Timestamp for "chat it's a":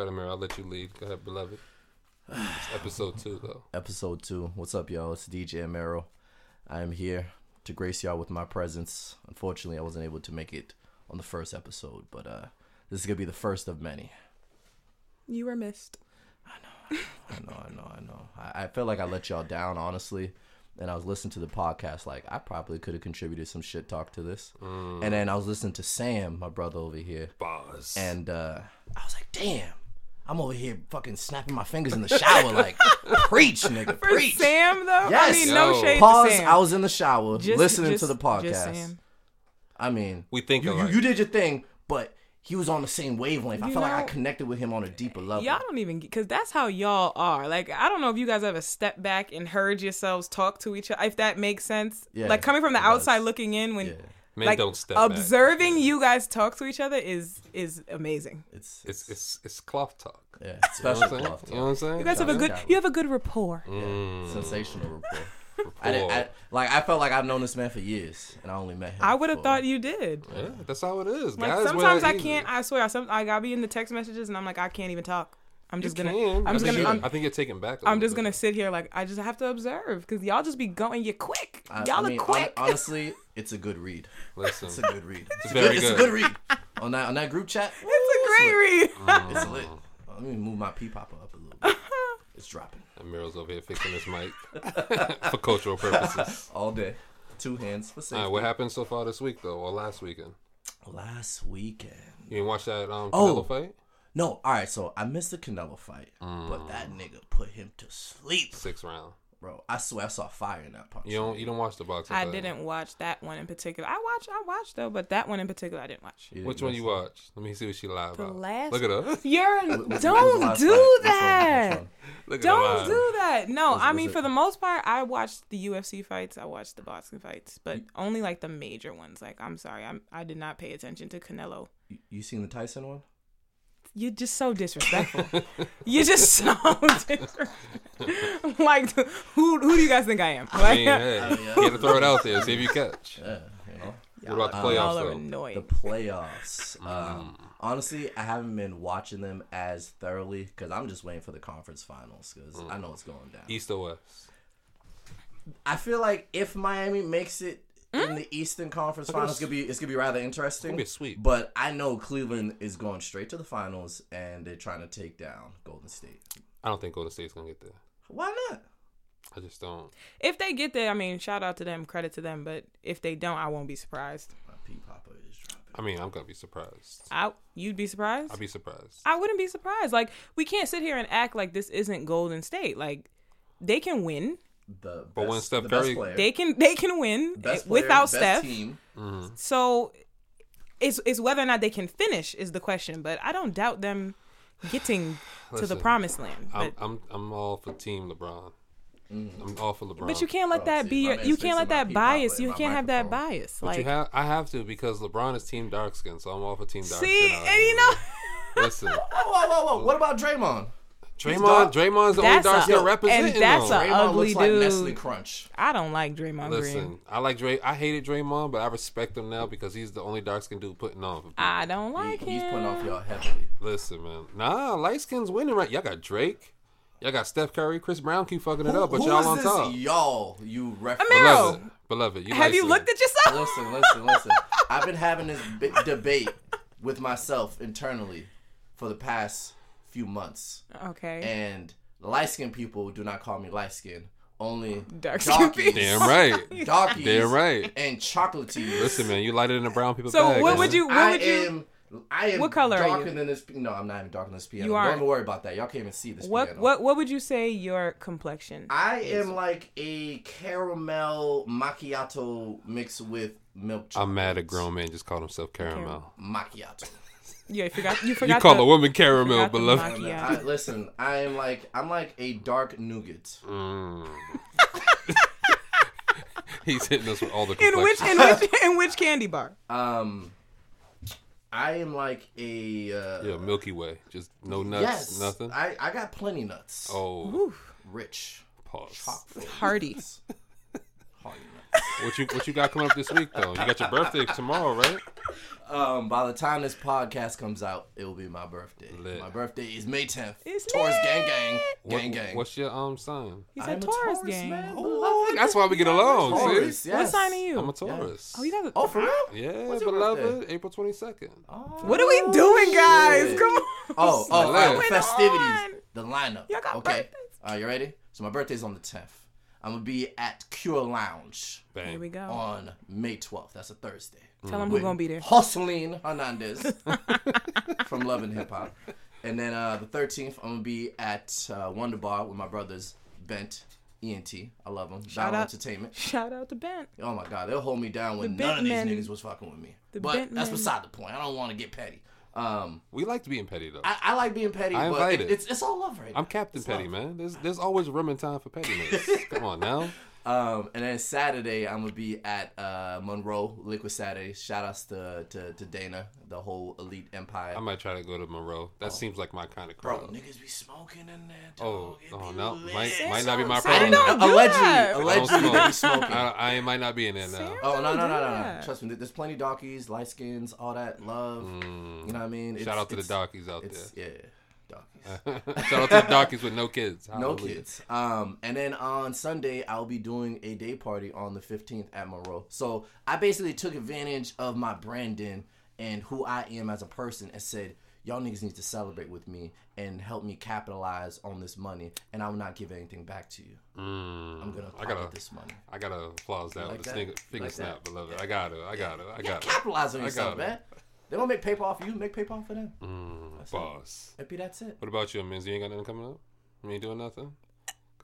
87.46-88.42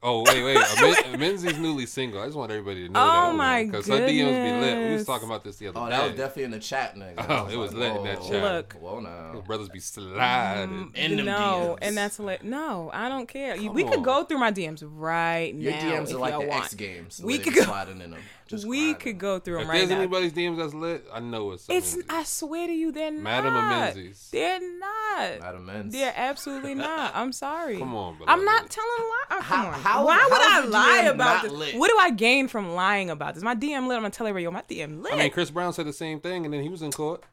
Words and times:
Oh 0.03 0.23
wait, 0.25 0.43
wait. 0.45 0.57
Amen- 0.79 1.19
Menzie's 1.39 1.59
newly 1.59 1.87
single. 1.87 2.21
I 2.21 2.27
just 2.27 2.37
want 2.37 2.51
everybody 2.53 2.87
to 2.87 2.93
know 2.93 3.01
Oh, 3.01 3.29
that. 3.31 3.35
my 3.35 3.65
god. 3.65 3.73
Because 3.73 3.87
her 3.89 4.07
DMs 4.07 4.09
be 4.45 4.61
lit. 4.61 4.89
We 4.91 4.95
was 4.95 5.07
talking 5.07 5.27
about 5.27 5.43
this 5.43 5.57
the 5.57 5.69
other 5.69 5.81
Oh, 5.81 5.85
day. 5.87 5.91
that 5.93 6.03
was 6.05 6.13
definitely 6.17 6.45
in 6.45 6.51
the 6.51 6.59
chat, 6.59 6.97
nigga. 6.97 7.25
Oh, 7.29 7.47
it 7.49 7.57
was 7.57 7.73
lit 7.73 7.97
in 7.97 8.05
that 8.05 8.19
whoa, 8.21 8.29
chat. 8.31 8.43
Look. 8.43 8.73
Whoa, 8.75 9.01
now. 9.01 9.41
Brothers 9.47 9.71
be 9.71 9.81
sliding. 9.81 10.93
In 10.95 11.17
them 11.17 11.27
no, 11.27 11.33
DMs. 11.33 11.79
and 11.83 11.97
that's 11.97 12.19
lit. 12.19 12.45
No, 12.45 12.91
I 12.93 13.09
don't 13.09 13.27
care. 13.27 13.57
Come 13.57 13.73
we 13.73 13.85
could 13.85 14.05
go 14.05 14.25
through 14.25 14.39
my 14.39 14.53
DMs 14.53 14.83
right 14.87 15.55
Your 15.55 15.73
now. 15.73 15.89
Your 15.89 16.01
DMs 16.03 16.11
if 16.11 16.15
are 16.17 16.19
like 16.19 16.33
y'all 16.33 16.41
the 16.43 16.49
want. 16.49 16.65
X 16.65 16.75
Games. 16.75 17.21
We 17.25 17.35
We 17.35 17.39
could 17.39 17.55
could 17.55 17.61
go- 17.61 17.71
sliding 17.73 18.01
in 18.03 18.11
them. 18.11 18.21
Just 18.47 18.65
we 18.65 18.79
grinding. 18.93 19.01
could 19.01 19.19
go 19.19 19.39
through 19.41 19.55
them 19.55 19.63
If 19.63 19.69
right 19.69 19.79
there's 19.79 19.91
now. 19.91 19.97
anybody's 19.99 20.33
DMs 20.33 20.57
that's 20.59 20.73
lit, 20.73 21.05
I 21.13 21.19
know 21.19 21.51
it's. 21.51 21.67
It's. 21.69 21.97
I 22.09 22.23
swear 22.23 22.69
to 22.69 22.73
you, 22.73 22.93
they're 22.93 23.11
Madam 23.11 23.55
not. 23.55 23.95
Menzies. 23.95 24.29
They're 24.31 24.61
not. 24.79 25.41
Madam 25.41 25.67
Men's. 25.67 25.93
They're 25.93 26.13
absolutely 26.15 26.75
not. 26.89 27.11
I'm 27.17 27.33
sorry. 27.33 27.79
Come 27.79 27.95
on, 27.97 28.17
I'm 28.29 28.45
not 28.45 28.71
telling 28.71 28.89
a 28.99 29.03
lie. 29.03 29.25
Oh, 29.31 29.35
come 29.41 29.43
How- 29.43 29.67
on. 29.67 29.73
how- 29.81 30.07
Why 30.07 30.29
would 30.31 30.41
I 30.41 30.65
lie 30.69 31.03
DM 31.05 31.15
about 31.15 31.43
this? 31.43 31.53
lit? 31.53 31.77
What 31.77 31.91
do 31.91 31.97
I 31.99 32.11
gain 32.11 32.47
from 32.47 32.75
lying 32.75 33.11
about 33.11 33.35
this? 33.35 33.43
My 33.43 33.57
DM 33.57 33.89
lit. 33.89 33.97
I'm 33.97 34.03
gonna 34.03 34.11
tell 34.11 34.27
everybody, 34.29 34.45
yo, 34.45 34.51
my 34.53 34.63
DM 34.63 35.03
lit. 35.03 35.15
I 35.15 35.17
mean, 35.17 35.31
Chris 35.33 35.51
Brown 35.51 35.73
said 35.73 35.87
the 35.87 35.93
same 35.93 36.21
thing, 36.21 36.45
and 36.45 36.55
then 36.55 36.63
he 36.63 36.69
was 36.69 36.83
in 36.83 36.93
court. 36.93 37.25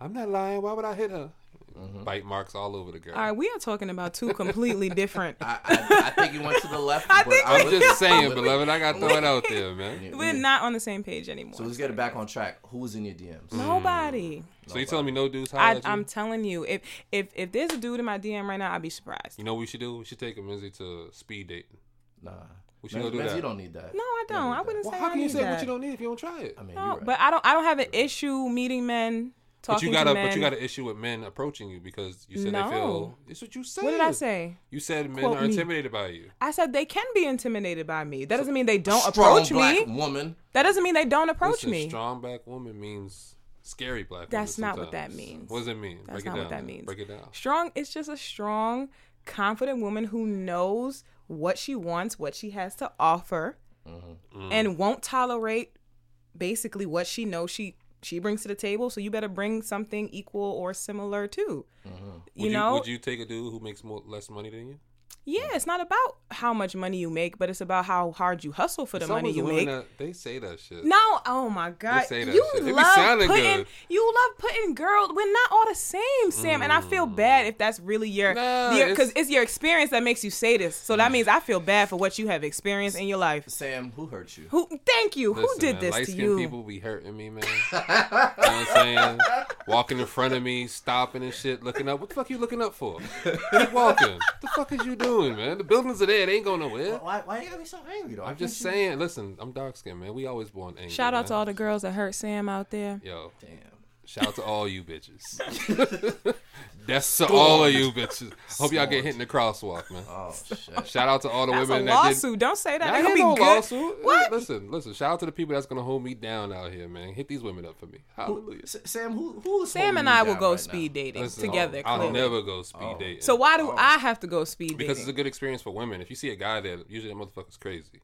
I'm 0.00 0.12
not 0.12 0.28
lying. 0.28 0.60
Why 0.60 0.72
would 0.74 0.84
I 0.84 0.94
hit 0.94 1.10
her? 1.12 1.30
Mm-hmm. 1.78 2.04
Bite 2.04 2.24
marks 2.24 2.54
all 2.54 2.76
over 2.76 2.92
the 2.92 2.98
girl. 3.00 3.14
All 3.14 3.20
right, 3.20 3.32
we 3.32 3.48
are 3.50 3.58
talking 3.58 3.90
about 3.90 4.14
two 4.14 4.32
completely 4.32 4.88
different. 4.90 5.36
I, 5.40 5.58
I, 5.64 6.02
I 6.06 6.10
think 6.10 6.32
you 6.32 6.40
went 6.42 6.62
to 6.62 6.68
the 6.68 6.78
left. 6.78 7.06
I 7.10 7.24
but 7.24 7.32
think 7.32 7.46
I 7.48 7.58
I'm 7.58 7.64
was- 7.66 7.80
just 7.80 7.98
saying, 7.98 8.30
beloved. 8.34 8.68
I 8.68 8.78
got 8.78 8.98
thrown 8.98 9.24
out 9.24 9.44
there, 9.48 9.74
man. 9.74 10.16
We're 10.16 10.32
not 10.32 10.62
on 10.62 10.72
the 10.72 10.78
same 10.80 11.02
page 11.02 11.28
anymore. 11.28 11.54
So 11.54 11.64
let's 11.64 11.76
get 11.76 11.90
it 11.90 11.96
back 11.96 12.14
on 12.14 12.26
track. 12.26 12.58
Who 12.68 12.78
was 12.78 12.94
in 12.94 13.04
your 13.04 13.14
DMs? 13.14 13.48
Mm. 13.48 13.58
Nobody. 13.58 14.38
Mm. 14.38 14.44
So 14.70 14.78
you 14.78 14.86
telling 14.86 15.06
me 15.06 15.12
no 15.12 15.28
dudes 15.28 15.52
I, 15.52 15.72
at 15.72 15.76
you? 15.76 15.82
I'm 15.84 16.04
telling 16.04 16.44
you, 16.44 16.64
if 16.64 16.80
if 17.10 17.26
if 17.34 17.50
there's 17.52 17.72
a 17.72 17.76
dude 17.78 17.98
in 17.98 18.06
my 18.06 18.18
DM 18.18 18.46
right 18.46 18.56
now, 18.56 18.72
I'd 18.72 18.80
be 18.82 18.90
surprised. 18.90 19.36
You 19.38 19.44
know 19.44 19.54
what 19.54 19.60
we 19.60 19.66
should 19.66 19.80
do? 19.80 19.98
We 19.98 20.04
should 20.04 20.18
take 20.20 20.36
a 20.38 20.40
Menzie 20.40 20.76
to 20.78 21.08
speed 21.12 21.48
dating. 21.48 21.76
Nah. 22.22 22.30
We 22.82 22.88
should 22.88 22.98
Men's- 22.98 23.06
go 23.06 23.10
do 23.12 23.18
Men's, 23.18 23.30
that. 23.32 23.36
You 23.36 23.42
don't 23.42 23.56
need 23.56 23.72
that. 23.74 23.94
No, 23.94 24.00
I 24.02 24.24
don't. 24.28 24.52
I 24.52 24.60
wouldn't 24.60 24.84
Well, 24.84 24.92
say 24.94 24.98
how 25.00 25.06
I 25.06 25.10
can 25.10 25.20
you 25.20 25.28
say 25.28 25.40
that. 25.40 25.50
what 25.52 25.60
you 25.60 25.66
don't 25.66 25.80
need 25.80 25.94
if 25.94 26.00
you 26.00 26.06
don't 26.06 26.18
try 26.18 26.40
it? 26.42 26.54
I 26.58 26.62
mean, 26.62 26.74
No, 26.76 26.82
you're 26.84 26.94
right. 26.96 27.04
but 27.04 27.20
I 27.20 27.30
don't. 27.30 27.44
I 27.44 27.52
don't 27.54 27.64
have 27.64 27.78
an 27.80 27.86
issue 27.92 28.48
meeting 28.48 28.86
men. 28.86 29.32
But 29.66 29.82
you 29.82 29.90
got 29.92 30.06
a 30.08 30.14
but 30.14 30.34
you 30.34 30.40
got 30.40 30.52
an 30.52 30.58
issue 30.58 30.84
with 30.84 30.96
men 30.96 31.24
approaching 31.24 31.70
you 31.70 31.80
because 31.80 32.26
you 32.28 32.38
said 32.38 32.52
No. 32.52 32.64
they 32.68 32.74
feel. 32.74 33.18
It's 33.28 33.40
what 33.42 33.54
you 33.54 33.64
said. 33.64 33.84
What 33.84 33.90
did 33.92 34.00
I 34.00 34.10
say? 34.10 34.56
You 34.70 34.80
said 34.80 35.10
men 35.10 35.24
Quote 35.24 35.36
are 35.38 35.42
me. 35.42 35.48
intimidated 35.50 35.90
by 35.92 36.08
you. 36.08 36.30
I 36.40 36.50
said 36.50 36.72
they 36.72 36.84
can 36.84 37.04
be 37.14 37.24
intimidated 37.26 37.86
by 37.86 38.04
me. 38.04 38.24
That 38.24 38.36
doesn't 38.36 38.52
mean 38.54 38.66
they 38.66 38.78
don't 38.78 39.06
approach 39.08 39.50
me. 39.50 39.54
Strong 39.54 39.70
approach 39.76 39.78
black 39.78 39.88
me. 39.88 39.94
woman. 39.94 40.36
That 40.52 40.62
doesn't 40.64 40.82
mean 40.82 40.94
they 40.94 41.04
don't 41.06 41.28
approach 41.30 41.52
Listen, 41.64 41.70
me. 41.70 41.88
strong 41.88 42.20
black 42.20 42.46
woman 42.46 42.78
means 42.80 43.36
scary 43.62 44.02
black. 44.02 44.28
That's 44.30 44.58
not 44.58 44.76
what 44.78 44.92
that 44.92 45.12
means. 45.12 45.48
What 45.50 45.60
does 45.60 45.68
it 45.68 45.78
mean? 45.78 45.98
That's 46.06 46.22
Break 46.22 46.24
not 46.26 46.36
it 46.36 46.38
what 46.42 46.50
down. 46.50 46.60
that 46.60 46.66
means. 46.66 46.84
Break 46.84 46.98
it 46.98 47.08
down. 47.08 47.32
Strong. 47.32 47.72
It's 47.74 47.92
just 47.92 48.08
a 48.10 48.16
strong, 48.16 48.88
confident 49.24 49.80
woman 49.80 50.04
who 50.04 50.26
knows 50.26 51.04
what 51.26 51.56
she 51.56 51.74
wants, 51.74 52.18
what 52.18 52.34
she 52.34 52.50
has 52.50 52.74
to 52.76 52.92
offer, 52.98 53.56
Mm-hmm. 53.88 54.48
and 54.50 54.78
won't 54.78 55.02
tolerate 55.02 55.76
basically 56.36 56.86
what 56.86 57.06
she 57.06 57.26
knows 57.26 57.50
she 57.50 57.76
she 58.04 58.18
brings 58.18 58.42
to 58.42 58.48
the 58.48 58.54
table. 58.54 58.90
So 58.90 59.00
you 59.00 59.10
better 59.10 59.28
bring 59.28 59.62
something 59.62 60.08
equal 60.10 60.42
or 60.42 60.74
similar 60.74 61.26
too. 61.26 61.66
Mm-hmm. 61.86 62.18
You 62.34 62.42
Would 62.44 62.52
know, 62.52 62.74
would 62.74 62.86
you 62.86 62.98
take 62.98 63.20
a 63.20 63.26
dude 63.26 63.52
who 63.52 63.60
makes 63.60 63.84
more 63.84 64.02
less 64.06 64.30
money 64.30 64.50
than 64.50 64.68
you? 64.68 64.78
Yeah, 65.26 65.48
it's 65.54 65.66
not 65.66 65.80
about 65.80 66.16
how 66.30 66.52
much 66.52 66.76
money 66.76 66.98
you 66.98 67.08
make, 67.08 67.38
but 67.38 67.48
it's 67.48 67.60
about 67.60 67.86
how 67.86 68.12
hard 68.12 68.44
you 68.44 68.52
hustle 68.52 68.84
for 68.84 68.98
the 68.98 69.04
It's 69.04 69.10
money 69.10 69.30
you 69.30 69.44
make. 69.44 69.66
That, 69.66 69.86
they 69.96 70.12
say 70.12 70.38
that 70.38 70.60
shit. 70.60 70.84
No, 70.84 71.20
oh 71.26 71.48
my 71.48 71.70
God! 71.70 72.04
say 72.04 72.24
that 72.24 72.34
You 72.34 72.44
shit. 72.52 72.62
It 72.62 72.66
be 72.66 72.72
love 72.72 73.18
putting 73.20 73.56
good. 73.58 73.66
you 73.88 74.14
love 74.14 74.38
putting 74.38 74.74
girls. 74.74 75.10
We're 75.14 75.32
not 75.32 75.52
all 75.52 75.64
the 75.68 75.74
same, 75.74 76.30
Sam, 76.30 76.62
and 76.62 76.72
I 76.72 76.80
feel 76.82 77.06
mm. 77.06 77.16
bad 77.16 77.46
if 77.46 77.56
that's 77.56 77.80
really 77.80 78.08
your 78.10 78.34
Nah, 78.34 78.70
because 78.70 79.10
it's- 79.10 79.24
it's, 79.24 79.30
your 79.30 79.42
experience 79.42 79.90
that 79.90 80.02
makes 80.02 80.22
you 80.22 80.30
say 80.30 80.56
this. 80.58 80.76
So 80.76 80.96
that 80.96 81.10
means 81.10 81.26
I 81.28 81.40
feel 81.40 81.60
bad 81.60 81.88
for 81.88 81.96
what 81.96 82.18
you 82.18 82.28
have 82.28 82.44
experienced 82.44 82.98
in 82.98 83.08
your 83.08 83.18
life. 83.18 83.48
Sam, 83.48 83.92
who 83.96 84.06
hurt 84.06 84.36
you? 84.36 84.44
Who? 84.50 84.68
Thank 84.84 85.16
you. 85.16 85.32
Listen, 85.32 85.48
Who 85.48 85.60
did 85.60 85.74
man, 85.76 85.80
this 85.80 86.06
to 86.06 86.12
you? 86.12 86.36
people 86.36 86.62
be 86.62 86.78
hurting 86.78 87.16
me, 87.16 87.30
man. 87.30 87.44
you 87.72 87.78
know 87.78 87.84
what 87.86 88.34
I'm 88.36 88.66
saying? 88.66 89.18
Walking 89.66 89.98
in 89.98 90.06
front 90.06 90.34
of 90.34 90.42
me, 90.42 90.66
stopping 90.66 91.22
and 91.22 91.32
shit, 91.32 91.62
looking 91.62 91.88
up. 91.88 92.00
What 92.00 92.10
the 92.10 92.14
fuck 92.14 92.30
are 92.30 92.32
you 92.32 92.38
looking 92.38 92.60
up 92.60 92.74
for? 92.74 93.00
Keep 93.24 93.72
walking. 93.72 94.14
What 94.14 94.40
the 94.42 94.48
fuck 94.48 94.72
is 94.72 94.84
you 94.84 94.96
doing, 94.96 95.13
man? 95.22 95.58
The 95.58 95.64
buildings 95.64 96.02
are 96.02 96.06
there. 96.06 96.26
They 96.26 96.36
ain't 96.36 96.44
going 96.44 96.60
nowhere. 96.60 96.98
Why, 96.98 97.22
why 97.24 97.42
you 97.42 97.48
gotta 97.48 97.60
be 97.60 97.64
so 97.64 97.78
angry 98.00 98.16
though? 98.16 98.24
I'm 98.24 98.36
just 98.36 98.58
saying. 98.58 98.98
Listen, 98.98 99.36
I'm 99.38 99.52
dark 99.52 99.76
skinned, 99.76 100.00
man. 100.00 100.14
We 100.14 100.26
always 100.26 100.50
born 100.50 100.74
angry. 100.76 100.90
Shout 100.90 101.14
out 101.14 101.24
man. 101.24 101.28
to 101.28 101.34
all 101.34 101.44
the 101.44 101.54
girls 101.54 101.82
that 101.82 101.92
hurt 101.92 102.14
Sam 102.14 102.48
out 102.48 102.70
there. 102.70 103.00
Yo, 103.04 103.32
Damn. 103.40 103.73
Shout 104.06 104.28
out 104.28 104.34
to 104.36 104.42
all 104.42 104.66
you 104.68 104.82
bitches. 104.82 105.22
That's 106.86 107.16
to 107.16 107.26
all 107.28 107.64
of 107.64 107.72
you 107.72 107.90
bitches. 107.92 108.30
Hope 108.58 108.72
y'all 108.72 108.86
get 108.86 109.04
hit 109.04 109.14
in 109.14 109.18
the 109.18 109.24
crosswalk, 109.26 109.90
man. 109.90 110.02
Oh 110.08 110.34
shit. 110.46 110.86
Shout 110.86 111.08
out 111.08 111.22
to 111.22 111.30
all 111.30 111.46
the 111.46 111.52
That's 111.52 111.68
a 111.68 111.72
women 111.72 111.86
that 111.86 111.92
did. 112.02 112.08
lawsuit. 112.08 112.38
Don't 112.38 112.58
say 112.58 112.76
that. 112.76 112.88
I 112.88 112.90
That 112.90 112.96
ain't 112.98 113.06
could 113.06 113.14
be 113.14 113.20
no 113.22 113.34
good. 113.34 113.42
lawsuit. 113.42 114.04
What? 114.04 114.32
Listen, 114.32 114.70
listen. 114.70 114.92
Shout 114.92 115.12
out 115.12 115.20
to 115.20 115.26
the 115.26 115.32
people 115.32 115.54
that's 115.54 115.64
gonna 115.66 115.82
hold 115.82 116.04
me 116.04 116.12
down 116.14 116.52
out 116.52 116.72
here, 116.72 116.86
man. 116.88 117.14
Hit 117.14 117.28
these 117.28 117.42
women 117.42 117.64
up 117.64 117.78
for 117.80 117.86
me. 117.86 117.98
Hallelujah. 118.14 118.60
S- 118.64 118.76
Sam, 118.84 119.12
who 119.14 119.40
who's 119.42 119.70
Sam 119.70 119.96
and 119.96 120.08
I 120.10 120.22
will 120.24 120.34
go 120.34 120.56
speed 120.56 120.92
dating 120.92 121.22
Listen, 121.22 121.46
together. 121.48 121.80
I'll 121.86 121.96
clearly. 121.98 122.12
never 122.20 122.42
go 122.42 122.60
speed 122.62 122.82
Oh. 122.82 122.98
dating. 122.98 123.22
So 123.22 123.34
why 123.34 123.56
do 123.56 123.70
Oh. 123.70 123.76
I 123.78 123.96
have 123.98 124.20
to 124.20 124.26
go 124.26 124.44
speed 124.44 124.68
dating? 124.68 124.78
because 124.78 124.98
it's 124.98 125.08
a 125.08 125.12
good 125.14 125.26
experience 125.26 125.62
for 125.62 125.70
women. 125.70 126.02
If 126.02 126.10
you 126.10 126.16
see 126.16 126.30
a 126.30 126.36
guy 126.36 126.60
there, 126.60 126.78
usually 126.86 127.14
that 127.14 127.18
motherfucker's 127.18 127.56
crazy. 127.56 128.02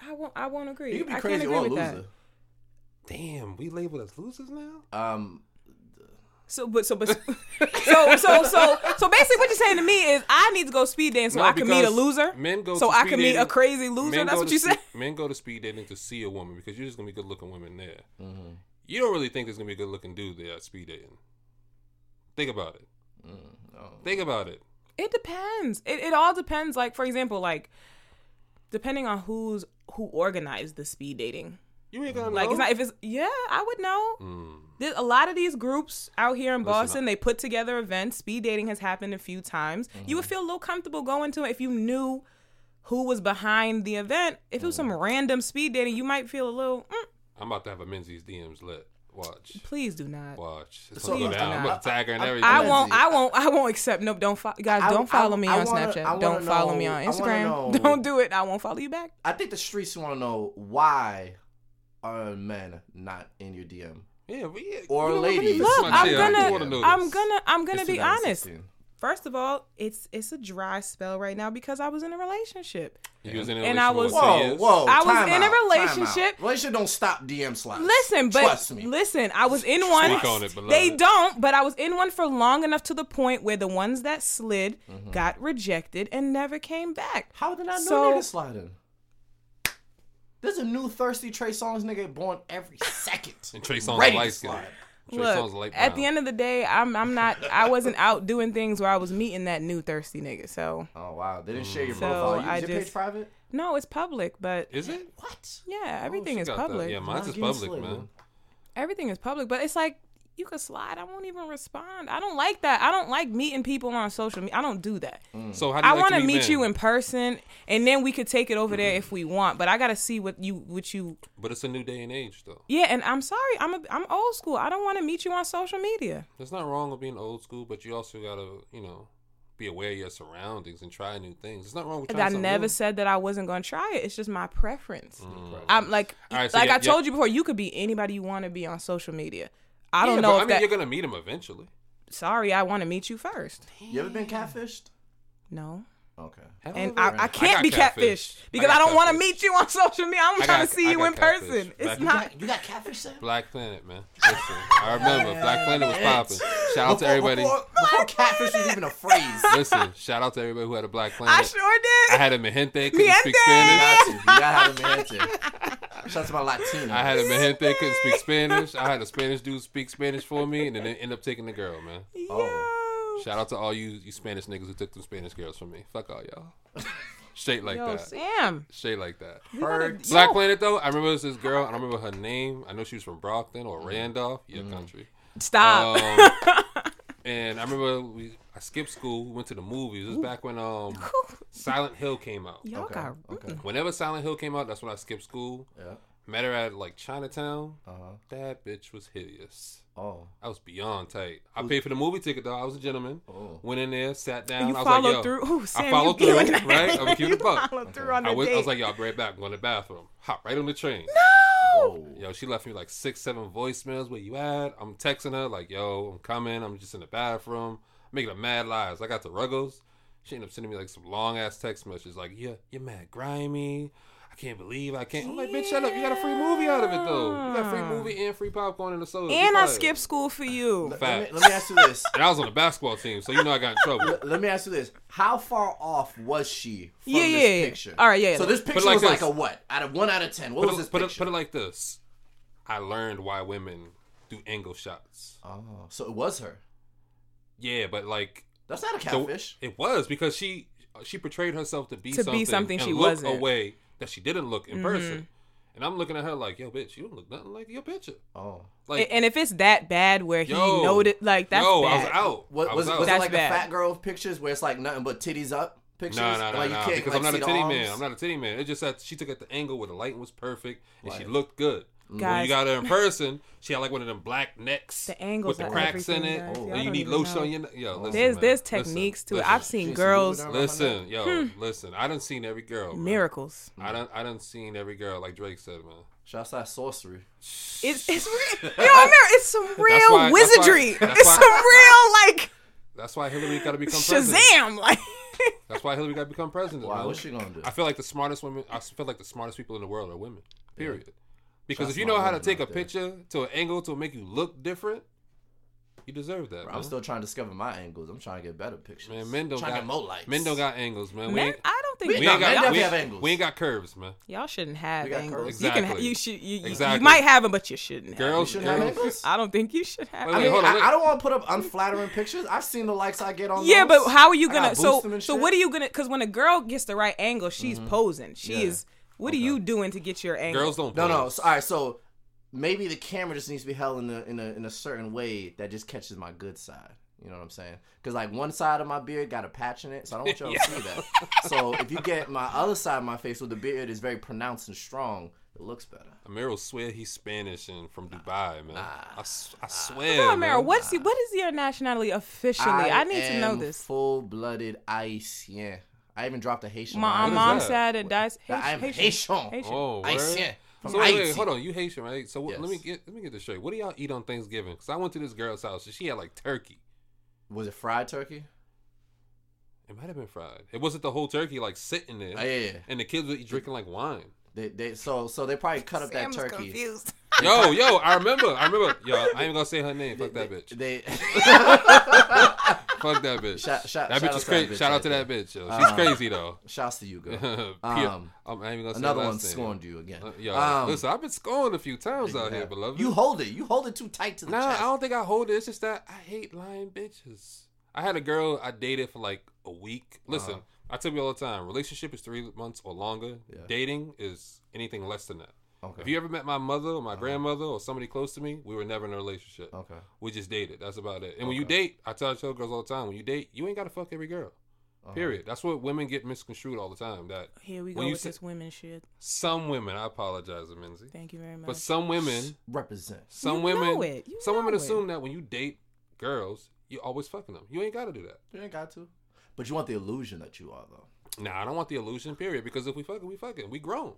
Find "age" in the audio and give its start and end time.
122.12-122.42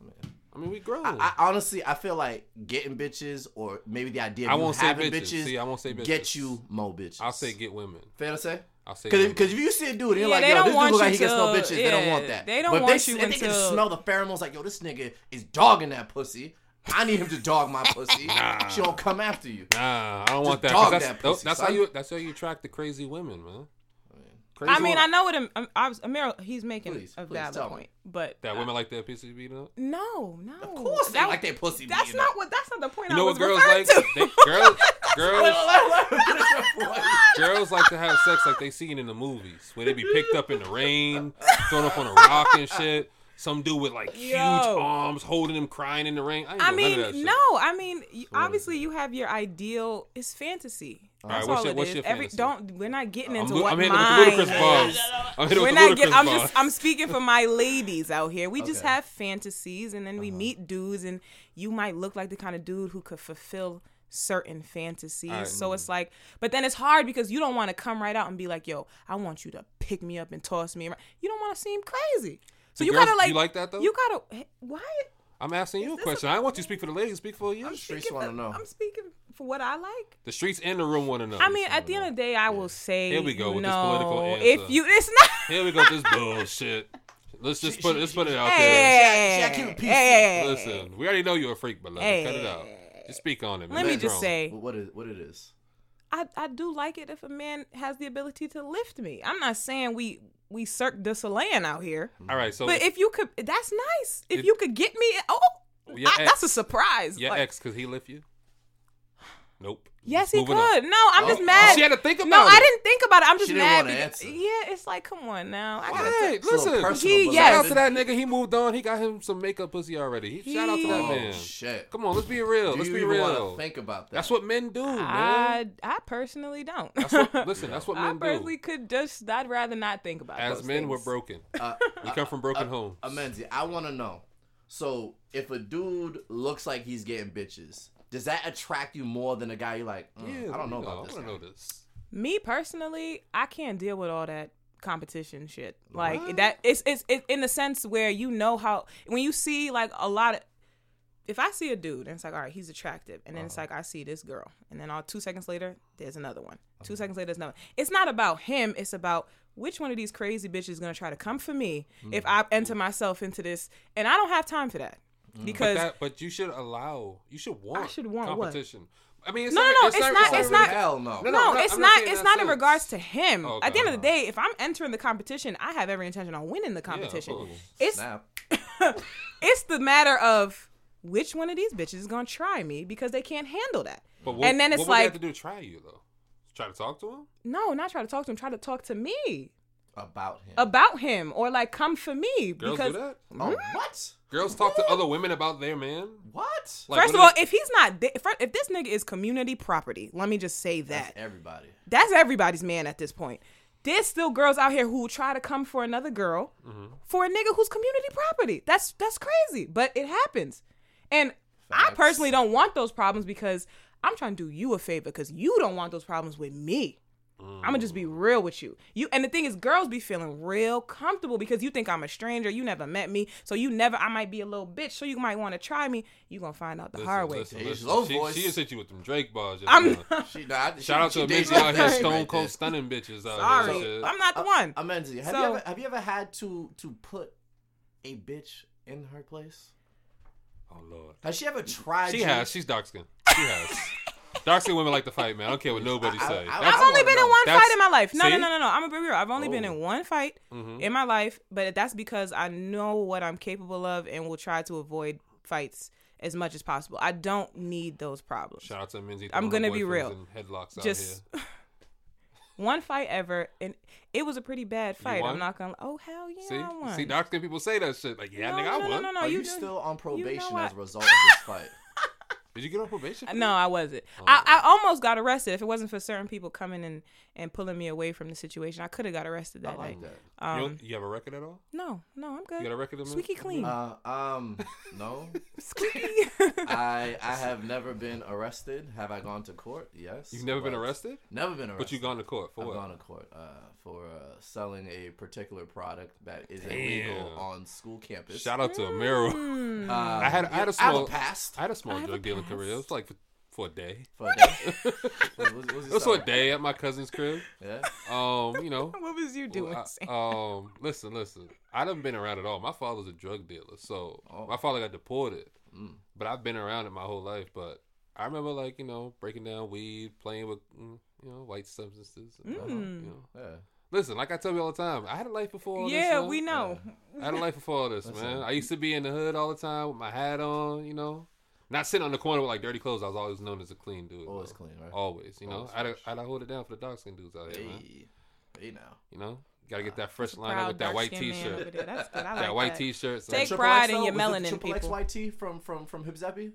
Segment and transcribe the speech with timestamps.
[0.00, 0.12] Man.
[0.54, 1.02] I mean, we grow.
[1.04, 4.74] I, I honestly, I feel like getting bitches, or maybe the idea of I won't
[4.76, 5.20] say having bitches.
[5.20, 6.04] bitches, See, I won't say bitches.
[6.04, 7.20] get you more bitches.
[7.20, 8.00] I'll say get women.
[8.16, 8.60] Fair to say?
[8.86, 9.36] I'll say Because women.
[9.38, 11.12] if, you see a dude and you're Yeah, like, yo, this dude want look like
[11.12, 12.46] he gets no to- bitches, they don't want that.
[12.46, 14.80] they don't but want they, you if they can smell the pheromones, like, yo, this
[14.80, 16.56] nigga is dogging that pussy.
[16.92, 18.26] I need him to dog my pussy.
[18.70, 19.66] She don't come after you.
[19.74, 20.72] Nah, I don't want that.
[20.72, 21.88] Dog That's, that tho- pussy, that's how you.
[21.92, 23.66] That's how you attract the crazy women, man.
[24.60, 27.14] Crazy I mean, I know what I'm, I'm, um, I was, Amir, he's making Please,
[27.16, 27.74] a please, valid tell me.
[27.76, 29.70] point, but that women like their pussy beating up.
[29.78, 32.36] no, no, Of course they That- like their pussy That's beating not up.
[32.36, 32.50] what.
[32.50, 33.08] That's not the point.
[33.08, 33.96] You know I what girls referring like?
[33.96, 34.04] to.
[34.16, 34.76] They, girls,
[35.16, 35.56] girls,
[36.78, 36.98] Girls.
[37.38, 40.34] girls like to have sex like they seen in the movies, where they be picked
[40.34, 41.32] up in the rain,
[41.70, 43.10] thrown up on a rock and shit.
[43.40, 44.78] Some dude with like huge Yo.
[44.82, 46.44] arms holding him crying in the rain.
[46.46, 47.32] I, I doing none of mean, no.
[47.58, 50.08] I mean, you, obviously, you have your ideal.
[50.14, 51.10] It's fantasy.
[51.24, 52.02] All right, That's what's all your- it what's is.
[52.04, 52.72] Every don't.
[52.72, 55.00] We're not getting I'm, into what I'm mine with the is.
[55.38, 56.08] I'm We're not the get.
[56.10, 56.52] ludicrous I'm just.
[56.54, 58.50] I'm speaking for my ladies out here.
[58.50, 58.88] We just Okay.
[58.88, 58.94] Uh-huh.
[58.96, 61.20] have fantasies, and then we meet dudes, and
[61.54, 65.30] you might look like the kind of dude who could fulfill certain fantasies.
[65.30, 65.48] Alright.
[65.48, 68.28] So it's like, but then it's hard because you don't want to come right out
[68.28, 70.98] and be like, "Yo, I want you to pick me up and toss me around."
[71.22, 72.40] You don't want to seem crazy.
[72.74, 73.28] So you girls- gotta like.
[73.28, 73.80] you like that, though?
[73.80, 74.44] You gotta.
[74.60, 74.80] Why?
[75.40, 76.28] I'm asking you a question.
[76.28, 77.16] I don't want you to speak for the ladies.
[77.16, 77.66] Speak for you.
[77.66, 78.52] I'm streets speaking wanna for- know.
[78.54, 79.04] I'm speaking
[79.34, 80.18] for what I like.
[80.24, 81.38] The streets and the room want to know.
[81.38, 83.54] I mean, at the end of the day, I will say, Here we go you
[83.56, 84.44] with this know, political answer.
[84.44, 85.30] if you, it's not.
[85.48, 85.80] Here we go.
[85.80, 86.94] With this bullshit.
[87.42, 88.58] Let's just put let's put it she- out there.
[88.58, 89.86] Hey, She- she keep it PC.
[89.86, 92.00] hey, Listen, we already know you're a freak, beloved.
[92.00, 92.66] Cut it out.
[93.06, 93.68] Just speak on it.
[93.70, 93.76] Man.
[93.76, 94.20] Let me You're just grown.
[94.20, 95.54] say, what is what it is?
[96.12, 99.20] I, I do like it if a man has the ability to lift me.
[99.24, 102.98] I'm not saying we we Cirque du Soleil out here, All right, so but if
[102.98, 104.24] you could, that's nice.
[104.28, 105.38] If you could get me, oh,
[105.88, 107.18] I- ex- that's a surprise.
[107.18, 108.22] your Like, ex, could he lift you?
[109.60, 109.89] Nope.
[110.04, 110.56] Yes, he could.
[110.56, 110.88] on.
[110.90, 111.74] No, I'm just Oh, mad.
[111.74, 112.44] She had to think about no, it.
[112.44, 113.28] No, I didn't think about it.
[113.28, 113.76] I'm just She didn't mad.
[113.84, 114.28] wanna because- answer.
[114.28, 115.80] yeah, it's like, come on now.
[115.82, 116.10] I gotta.
[116.10, 116.94] Hey, It's listen.
[117.08, 117.34] He- yes.
[117.34, 118.14] Shout out to that nigga.
[118.14, 118.74] He moved on.
[118.74, 120.40] He got him some makeup pussy already.
[120.40, 121.32] He, shout out to that Oh man.
[121.32, 121.90] shit!
[121.90, 122.72] Come on, let's be real.
[122.72, 123.44] Do let's you be even real.
[123.46, 124.16] wanna think about that?
[124.16, 124.98] That's what men do, man.
[125.00, 126.94] I I personally don't.
[126.94, 128.62] That's what, listen, that's what I men personally do.
[128.62, 129.28] could just.
[129.28, 130.38] I'd rather not think about.
[130.38, 130.42] It.
[130.42, 130.88] As those men, things.
[130.90, 131.40] we're broken.
[131.58, 132.96] Uh, We come from broken uh, homes.
[133.02, 134.22] Amenzi, I want to know.
[134.68, 139.50] So, if a dude looks like he's getting bitches, does that attract you more than
[139.50, 140.12] a guy you like?
[140.16, 141.12] mm, yeah, I don't know you about this.
[141.16, 141.84] I want to know this.
[142.12, 145.76] Me personally, I can't deal with all that competition shit.
[145.92, 146.36] Like What?
[146.38, 146.58] that.
[146.62, 150.08] It's it's it, in the sense where you know how when you see like a
[150.08, 150.40] lot of.
[151.28, 153.56] If I see a dude and it's like, all right, he's attractive, and then it's
[153.56, 153.68] Uh-huh.
[153.70, 156.58] like I see this girl, and then all two seconds later, there's another one.
[156.82, 157.54] 2 seconds later, there's another.
[157.76, 158.74] It's not about him.
[158.76, 161.86] It's about which one of these crazy bitches is gonna try to come for me
[162.10, 164.98] if I enter myself into this, and I don't have time for that
[165.32, 165.38] Mm-hmm.
[165.38, 167.20] But because that, but you should allow.
[167.30, 167.84] You should want.
[167.84, 168.46] I should want what?
[168.46, 168.88] competition.
[169.26, 170.12] I mean, it's No, not, no, no, It's, it's not.
[170.14, 170.58] not- it's it's not.
[170.60, 171.10] not- Hell no.
[171.20, 172.02] No, No, no, not- it's I'm not.
[172.02, 172.50] It's not in sense.
[172.50, 173.44] regards to him.
[173.44, 176.06] Okay, At the end of the day, if I'm entering the competition, I have every
[176.06, 177.34] intention on winning the competition.
[177.34, 177.50] course.
[177.78, 178.24] it's Snap.
[179.42, 180.70] it's the matter of
[181.02, 184.02] which one of these bitches is gonna try me because they can't handle that.
[184.24, 186.00] But what, and then it's what would they like, have to do try you though?
[186.54, 187.26] Try to talk to him?
[187.44, 188.36] no, not try to talk to him.
[188.36, 189.50] Try to talk to me
[189.96, 190.54] About him.
[190.56, 193.16] about him, or like come for me Girls because do that.
[193.32, 193.76] oh, mm-hmm.
[193.76, 194.12] what?
[194.30, 196.08] Girls talk to other women about their man.
[196.32, 196.84] What?
[196.88, 200.08] Like, first of all, if he's not, thi- if, if this nigga is community property,
[200.12, 201.66] let me just say That's that everybody.
[201.88, 203.40] that's everybody's man at this point.
[203.82, 206.86] There's still girls out here who try to come for another girl Mm-hmm.
[207.04, 208.62] for a nigga who's community property.
[208.66, 210.62] That's that's crazy, but it happens.
[211.10, 211.32] And
[211.72, 213.66] I personally don't want those problems because
[214.04, 216.98] I'm trying to do you a favor because you don't want those problems with me.
[217.42, 218.76] I'm gonna just be real with you.
[218.94, 222.08] You and the thing is, girls be feeling real comfortable because you think I'm a
[222.08, 222.48] stranger.
[222.50, 223.96] You never met me, so you never.
[223.96, 226.04] I might be a little bitch, so you might want to try me.
[226.28, 227.38] You gonna find out the Listen, hard way.
[227.38, 227.88] listen, Age listen.
[227.88, 228.34] low She, voice.
[228.34, 229.60] she just hit you with them Drake bars.
[229.60, 232.12] just I'm not She, nah, she, Shout out she to dates Amenzi out here, stone
[232.12, 232.48] right cold there.
[232.48, 233.74] stunning bitches out Sorry, here.
[233.74, 234.04] and shit.
[234.04, 234.72] I'm not the uh, one.
[234.74, 237.32] Amenzi, have So- you ever have you ever had to to put
[238.04, 239.72] a bitch in her place?
[240.72, 241.16] Oh lord.
[241.22, 242.10] Has she ever tried?
[242.12, 242.24] She you?
[242.24, 242.50] has.
[242.50, 243.06] She's dark skinned.
[243.34, 243.78] She has.
[244.44, 245.46] dark skinned women like to fight, man.
[245.46, 246.38] I don't care what nobody I- I- say.
[246.40, 248.14] I- That's- I've only wanna been in one That's- fight in my life.
[248.14, 248.40] No, no, see?
[248.40, 248.66] no, no, no.
[248.68, 249.14] I'm gonna be real.
[249.14, 249.72] I've only been Oh.
[249.72, 250.80] in one fight Mhm.
[250.80, 254.62] in my life, but that's because I know what I'm capable of and will try
[254.62, 255.90] to avoid fights
[256.20, 256.98] as much as possible.
[257.00, 258.64] I don't need those problems.
[258.64, 259.30] Shout out to Minzy.
[259.32, 260.26] I'm gonna be real.
[260.36, 261.42] Headlocks out Just here.
[262.56, 263.74] one fight ever, and
[264.12, 265.22] it was a pretty bad fight.
[265.24, 265.74] I'm not gonna.
[265.78, 266.94] Oh hell yeah, See, I won.
[266.94, 268.18] see, dark skinned people say that shit.
[268.18, 269.02] Like, yeah, No, nigga, no, I no, won.
[269.02, 270.64] no, no, Are you you, still on probation what?
[270.64, 271.68] as a result of this fight?
[272.54, 273.28] Did you get on probation?
[273.28, 273.50] Uh, no.
[273.50, 274.04] I wasn't.
[274.20, 274.24] Oh.
[274.26, 275.52] I, I almost got arrested.
[275.52, 277.02] If it wasn't for certain people coming and,
[277.36, 280.00] and pulling me away from the situation, I could have got arrested I that like
[280.00, 280.10] night.
[280.38, 280.46] that.
[280.46, 281.60] You, Um, don't- you have a record at all?
[281.72, 282.58] no, no, I'm good.
[282.58, 283.12] You got a record of me?
[283.12, 283.64] Squeaky clean.
[283.64, 284.58] Uh, um,
[284.98, 285.28] no.
[285.58, 286.00] Squeaky.
[286.66, 288.88] I I have never been arrested.
[288.96, 289.90] Have I gone to court?
[289.94, 290.32] Yes.
[290.32, 291.18] You've never been but- arrested?
[291.30, 291.78] Never been arrested.
[291.78, 292.74] But you gone to court for I've what?
[292.74, 293.38] gone to court uh,
[293.84, 298.42] for uh, selling a particular product that is illegal on school campus.
[298.42, 299.30] Shout out to Amiro.
[299.32, 299.88] Mm.
[299.88, 301.96] Uh, I had- I had a I have small- a past I had a small
[301.96, 302.54] I have a drug dealing past.
[302.54, 302.72] career.
[302.72, 303.08] It was like
[303.60, 304.04] for, a day.
[304.16, 304.52] for a day.
[305.36, 307.40] What- It was for a day at my cousin's crib.
[307.64, 307.80] Yeah.
[308.10, 308.86] Um, you know.
[308.98, 309.74] what was you doing?
[309.74, 311.48] I- um, listen, listen.
[311.72, 312.60] I done been around at all.
[312.60, 314.46] My father's a drug dealer, so Oh.
[314.46, 315.50] my father got deported.
[315.76, 315.94] Mm.
[316.16, 317.46] But I've been around it my whole life.
[317.54, 317.82] But
[318.16, 322.38] I remember, like you know, breaking down weed, playing with mm, you know white substances.
[322.44, 322.68] And, Mm.
[322.68, 323.24] you know.
[323.34, 323.56] Yeah.
[323.92, 325.80] Listen, like I tell you all the time, I had a life before.
[325.80, 326.78] All yeah, this, we know.
[327.20, 328.38] I had a life before all this, man.
[328.38, 330.94] I used to be in the hood all the time with my hat on, you
[330.94, 331.26] know,
[331.70, 333.02] not sitting on the corner with like dirty clothes.
[333.02, 334.26] I was always known as a clean dude.
[334.28, 334.54] Always though.
[334.56, 334.92] clean, right?
[334.92, 335.68] Always, you know.
[335.74, 336.18] Always I'd.
[336.18, 337.78] I'd hold it down for the dark skin dudes out here, man.
[337.78, 338.06] Hey,
[338.60, 338.96] hey now.
[339.12, 339.38] You know,
[339.70, 341.86] gotta get uh, that fresh line Proud with that white dark-skinned man over t-shirt.
[341.86, 342.26] That's good.
[342.26, 342.78] I That white that.
[342.78, 343.22] t-shirt.
[343.22, 344.04] So Take Triple pride X, in though?
[344.04, 344.90] your Was the melanin, Triple X people.
[344.90, 346.52] white tee from from from Hibzepi?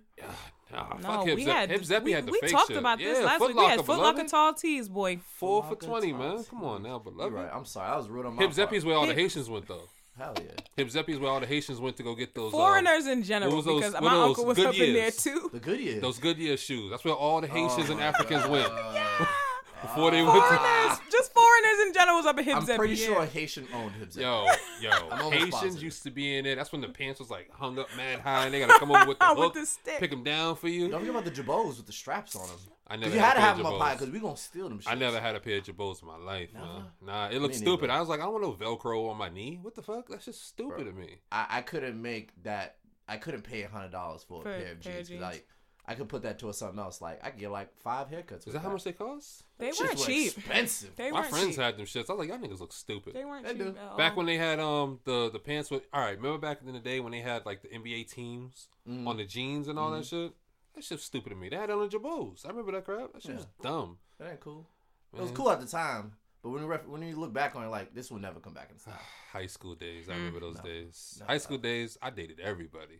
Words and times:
Nah, 0.72 0.98
No, 0.98 1.02
fuck 1.02 1.26
Hip 1.28 1.36
we 1.36 1.46
Zep- 1.46 1.56
had 1.56 1.70
Hip 1.72 1.82
Zeppy 1.82 2.04
we, 2.06 2.12
had 2.12 2.26
the 2.26 2.32
we 2.32 2.40
fake 2.42 2.52
talked 2.52 2.68
shit. 2.70 2.78
about 2.78 2.98
this 2.98 3.18
yeah, 3.20 3.26
last 3.26 3.40
week. 3.42 3.56
We 3.56 3.64
had 3.64 3.78
Locker, 3.78 3.84
Foot 3.84 4.00
Locker 4.00 4.24
tall 4.28 4.54
tees, 4.54 4.90
boy. 4.90 5.20
Four 5.24 5.64
for 5.64 5.76
twenty, 5.76 6.12
man. 6.12 6.44
Come 6.44 6.64
on 6.64 6.84
now, 6.84 7.02
You're 7.06 7.30
right. 7.30 7.50
I'm 7.54 7.66
sorry. 7.66 7.90
I 7.90 7.96
was 7.98 8.10
rude 8.10 8.26
on 8.26 8.36
my 8.36 8.42
Hip 8.42 8.50
part. 8.50 8.56
Zeppy's 8.56 8.84
where 8.84 8.96
all 8.96 9.06
the 9.08 9.14
Haitians 9.14 9.50
went 9.50 9.68
though. 9.68 9.88
Hell 10.18 10.34
yeah. 10.38 10.52
Hip 10.78 10.90
Zeppy's 10.90 11.20
where 11.20 11.30
all 11.30 11.40
the 11.42 11.46
Haitians 11.46 11.80
went 11.80 11.98
to 11.98 12.04
go 12.04 12.16
get 12.16 12.34
those 12.34 12.54
um, 12.54 12.60
Foreigners 12.60 13.06
in 13.08 13.22
general, 13.24 13.62
those- 13.62 13.66
because 13.82 13.94
what 13.94 14.04
my 14.04 14.14
those 14.14 14.28
uncle 14.30 14.46
was 14.46 14.56
good 14.58 14.68
up 14.68 14.74
in 14.76 14.80
there 14.94 15.04
years? 15.04 15.18
too. 15.18 15.50
The 15.52 15.60
Goodyear. 15.60 16.00
those 16.00 16.20
Goodyear 16.20 16.56
shoes. 16.58 16.90
That's 16.92 17.04
where 17.04 17.14
all 17.14 17.42
the 17.42 17.48
Haitians 17.48 17.90
Oh 17.90 17.94
and 17.94 18.02
Africans 18.02 18.44
God. 18.44 18.52
went 18.52 18.68
before 19.82 20.12
they 20.12 20.22
went 20.24 20.36
to. 20.36 20.42
Foreigners, 20.42 21.00
just 21.12 21.34
foreigners 21.34 21.88
in 21.88 21.94
general 21.94 22.18
was 22.18 22.26
up 22.26 22.38
in 22.40 22.46
Hip 22.46 22.56
I'm 22.56 22.66
pretty 22.66 22.96
yeah. 22.96 23.06
sure 23.08 23.22
a 23.24 23.26
Haitian 23.26 23.68
owned 23.74 23.92
Hibzepi. 24.02 24.22
Yo, 24.22 24.46
yo, 24.82 25.10
I'm 25.12 25.32
Haitians 25.34 25.52
positive. 25.54 25.84
used 25.84 26.04
to 26.04 26.12
be 26.12 26.38
in 26.38 26.46
it. 26.46 26.56
That's 26.56 26.72
when 26.72 26.80
the 26.82 26.88
pants 26.90 27.20
was 27.20 27.30
like 27.30 27.52
hung 27.52 27.78
up 27.78 27.88
mad 27.98 28.20
high, 28.22 28.46
and 28.46 28.54
they 28.54 28.60
gotta 28.62 28.80
come 28.80 28.92
over 28.92 29.06
with 29.08 29.20
the 29.20 29.36
With 29.38 29.54
the 29.54 29.66
stick. 29.66 30.00
pick 30.00 30.12
them 30.12 30.24
down 30.24 30.56
for 30.56 30.70
you. 30.70 30.88
Don't 30.88 31.02
forget 31.02 31.14
about 31.16 31.26
the 31.26 31.32
Girbauds 31.32 31.76
with 31.78 31.88
the 31.88 31.94
straps 31.94 32.36
on 32.38 32.48
them. 32.48 32.58
I 32.88 32.94
'Cause 32.94 33.02
never 33.02 33.16
you 33.16 33.20
had 33.20 33.34
to 33.34 33.40
have 33.42 33.56
pair 33.56 33.64
them 33.64 33.74
up 33.74 33.82
high 33.82 33.94
because 33.96 34.10
we 34.12 34.20
gonna 34.20 34.38
steal 34.38 34.70
them. 34.70 34.80
Shits. 34.80 34.88
I 34.92 34.96
never 34.96 35.20
had 35.20 35.36
a 35.36 35.40
pair 35.40 35.58
of 35.58 35.64
Girbauds 35.64 36.02
in 36.02 36.08
my 36.08 36.18
life, 36.18 36.54
man. 36.54 36.86
Nah, 37.02 37.30
it 37.30 37.40
looked 37.42 37.56
stupid. 37.56 37.88
neither. 37.88 37.94
I 37.94 38.00
was 38.00 38.10
like, 38.10 38.20
I 38.20 38.24
don't 38.24 38.42
want 38.42 38.44
no 38.44 38.54
Velcro 38.54 39.10
on 39.10 39.18
my 39.18 39.30
knee. 39.30 39.58
What 39.62 39.74
the 39.76 39.82
fuck? 39.82 40.08
That's 40.08 40.26
just 40.26 40.46
stupid 40.48 40.84
Bro. 40.84 40.84
to 40.86 40.92
me. 40.92 41.18
I, 41.32 41.46
I 41.50 41.62
couldn't 41.62 42.00
make 42.00 42.32
that. 42.44 42.78
I 43.08 43.18
couldn't 43.18 43.42
pay 43.44 43.64
a 43.64 43.70
hundred 43.70 43.92
dollars 43.92 44.24
for 44.24 44.42
a 44.42 44.44
For 44.44 44.50
a 44.52 44.54
pair 44.60 44.72
of 44.74 44.82
pair 44.82 44.94
jeans. 44.98 45.10
jeans. 45.10 45.22
Like 45.22 45.48
I 45.88 45.94
could 45.96 46.10
put 46.10 46.24
that 46.24 46.38
towards 46.40 46.58
something 46.60 46.80
else. 46.80 47.02
Like 47.02 47.24
I 47.26 47.30
could 47.32 47.40
get 47.40 47.50
like 47.52 47.76
five 47.80 48.10
haircuts. 48.10 48.40
Is 48.42 48.46
with 48.46 48.54
that 48.56 48.62
how 48.62 48.70
much 48.72 48.84
they 48.84 48.94
cost? 48.94 49.44
They 49.58 49.70
Shits 49.70 49.80
weren't 49.82 50.00
were 50.00 50.06
cheap. 50.06 50.38
Expensive. 50.38 50.96
They 50.96 51.12
My 51.12 51.24
friends 51.24 51.50
cheap. 51.56 51.56
had 51.60 51.78
them 51.78 51.86
shits. 51.88 52.10
I 52.10 52.14
was 52.14 52.20
like, 52.20 52.30
y'all 52.30 52.38
niggas 52.38 52.60
look 52.60 52.74
stupid. 52.74 53.14
They 53.14 53.26
weren't 53.26 53.46
They 53.46 53.54
cheap. 53.54 53.62
do. 53.64 53.68
at 53.70 53.78
all. 53.92 53.98
Back 53.98 54.16
when 54.16 54.26
they 54.28 54.38
had 54.38 54.60
um 54.60 55.00
the 55.06 55.30
the 55.32 55.40
pants 55.40 55.72
with 55.72 55.84
all 55.94 56.02
right, 56.02 56.18
remember 56.18 56.38
back 56.38 56.60
in 56.66 56.74
the 56.74 56.80
day 56.80 57.00
when 57.00 57.12
they 57.12 57.22
had 57.22 57.46
like 57.48 57.62
the 57.64 57.70
NBA 57.70 58.04
teams 58.12 58.68
Mm. 58.88 59.08
on 59.08 59.18
the 59.18 59.26
jeans 59.26 59.68
and 59.68 59.80
all 59.80 59.90
that 59.92 60.06
shit? 60.06 60.32
That 60.76 60.84
shit's 60.84 61.04
stupid 61.04 61.30
to 61.30 61.36
me. 61.36 61.50
They 61.50 61.56
had 61.56 61.70
it 61.70 61.74
on 61.74 61.80
the 61.80 61.88
Girbauds. 61.88 62.46
I 62.46 62.50
remember 62.50 62.74
that 62.74 62.86
crap. 62.86 63.14
That 63.14 63.24
shit 63.24 63.36
was 63.36 63.48
dumb. 63.62 63.98
That 64.20 64.32
ain't 64.32 64.40
cool. 64.42 64.68
It 65.14 65.22
was 65.22 65.32
cool 65.32 65.50
at 65.50 65.62
the 65.62 65.68
time, 65.68 66.12
but 66.44 66.50
when 66.50 66.62
you 66.62 66.68
ref- 66.68 66.88
when 66.88 67.02
you 67.02 67.16
look 67.16 67.32
back 67.32 67.56
on 67.56 67.64
it, 67.64 67.70
like 67.70 67.94
this 67.94 68.12
will 68.12 68.20
never 68.20 68.42
come 68.42 68.54
back 68.54 68.70
in 68.72 68.78
style. 68.78 69.00
High 69.32 69.48
school 69.48 69.76
days. 69.76 70.10
I 70.10 70.14
mm. 70.14 70.18
remember 70.18 70.42
those 70.42 70.60
days. 70.60 71.18
No. 71.22 71.28
High 71.28 71.38
school 71.38 71.58
days, 71.58 71.98
I 72.02 72.10
dated 72.10 72.42
everybody. 72.42 73.00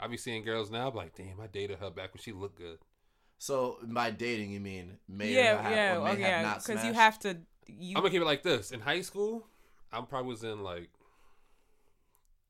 I 0.00 0.08
be 0.08 0.16
seeing 0.16 0.42
girls 0.42 0.70
now, 0.70 0.88
I'm 0.88 0.94
like, 0.94 1.14
damn, 1.14 1.40
I 1.40 1.46
dated 1.46 1.78
her 1.78 1.90
back 1.90 2.14
when 2.14 2.22
she 2.22 2.32
looked 2.32 2.56
good. 2.56 2.78
So 3.38 3.78
by 3.82 4.10
dating, 4.10 4.50
you 4.50 4.60
mean 4.60 4.98
may 5.08 5.32
yeah, 5.32 5.54
or 5.54 5.62
have, 5.62 5.72
yeah, 5.72 5.96
or 5.96 6.04
may 6.04 6.04
oh, 6.04 6.08
have 6.10 6.18
yeah, 6.18 6.42
not 6.42 6.64
because 6.64 6.84
you 6.84 6.92
have 6.92 7.18
to. 7.20 7.38
You 7.66 7.96
I'm 7.96 8.02
gonna 8.02 8.10
keep 8.10 8.22
it 8.22 8.26
like 8.26 8.42
this. 8.42 8.72
In 8.72 8.80
high 8.80 9.02
school, 9.02 9.46
I 9.92 10.00
probably 10.00 10.28
was 10.28 10.42
in 10.42 10.62
like 10.62 10.90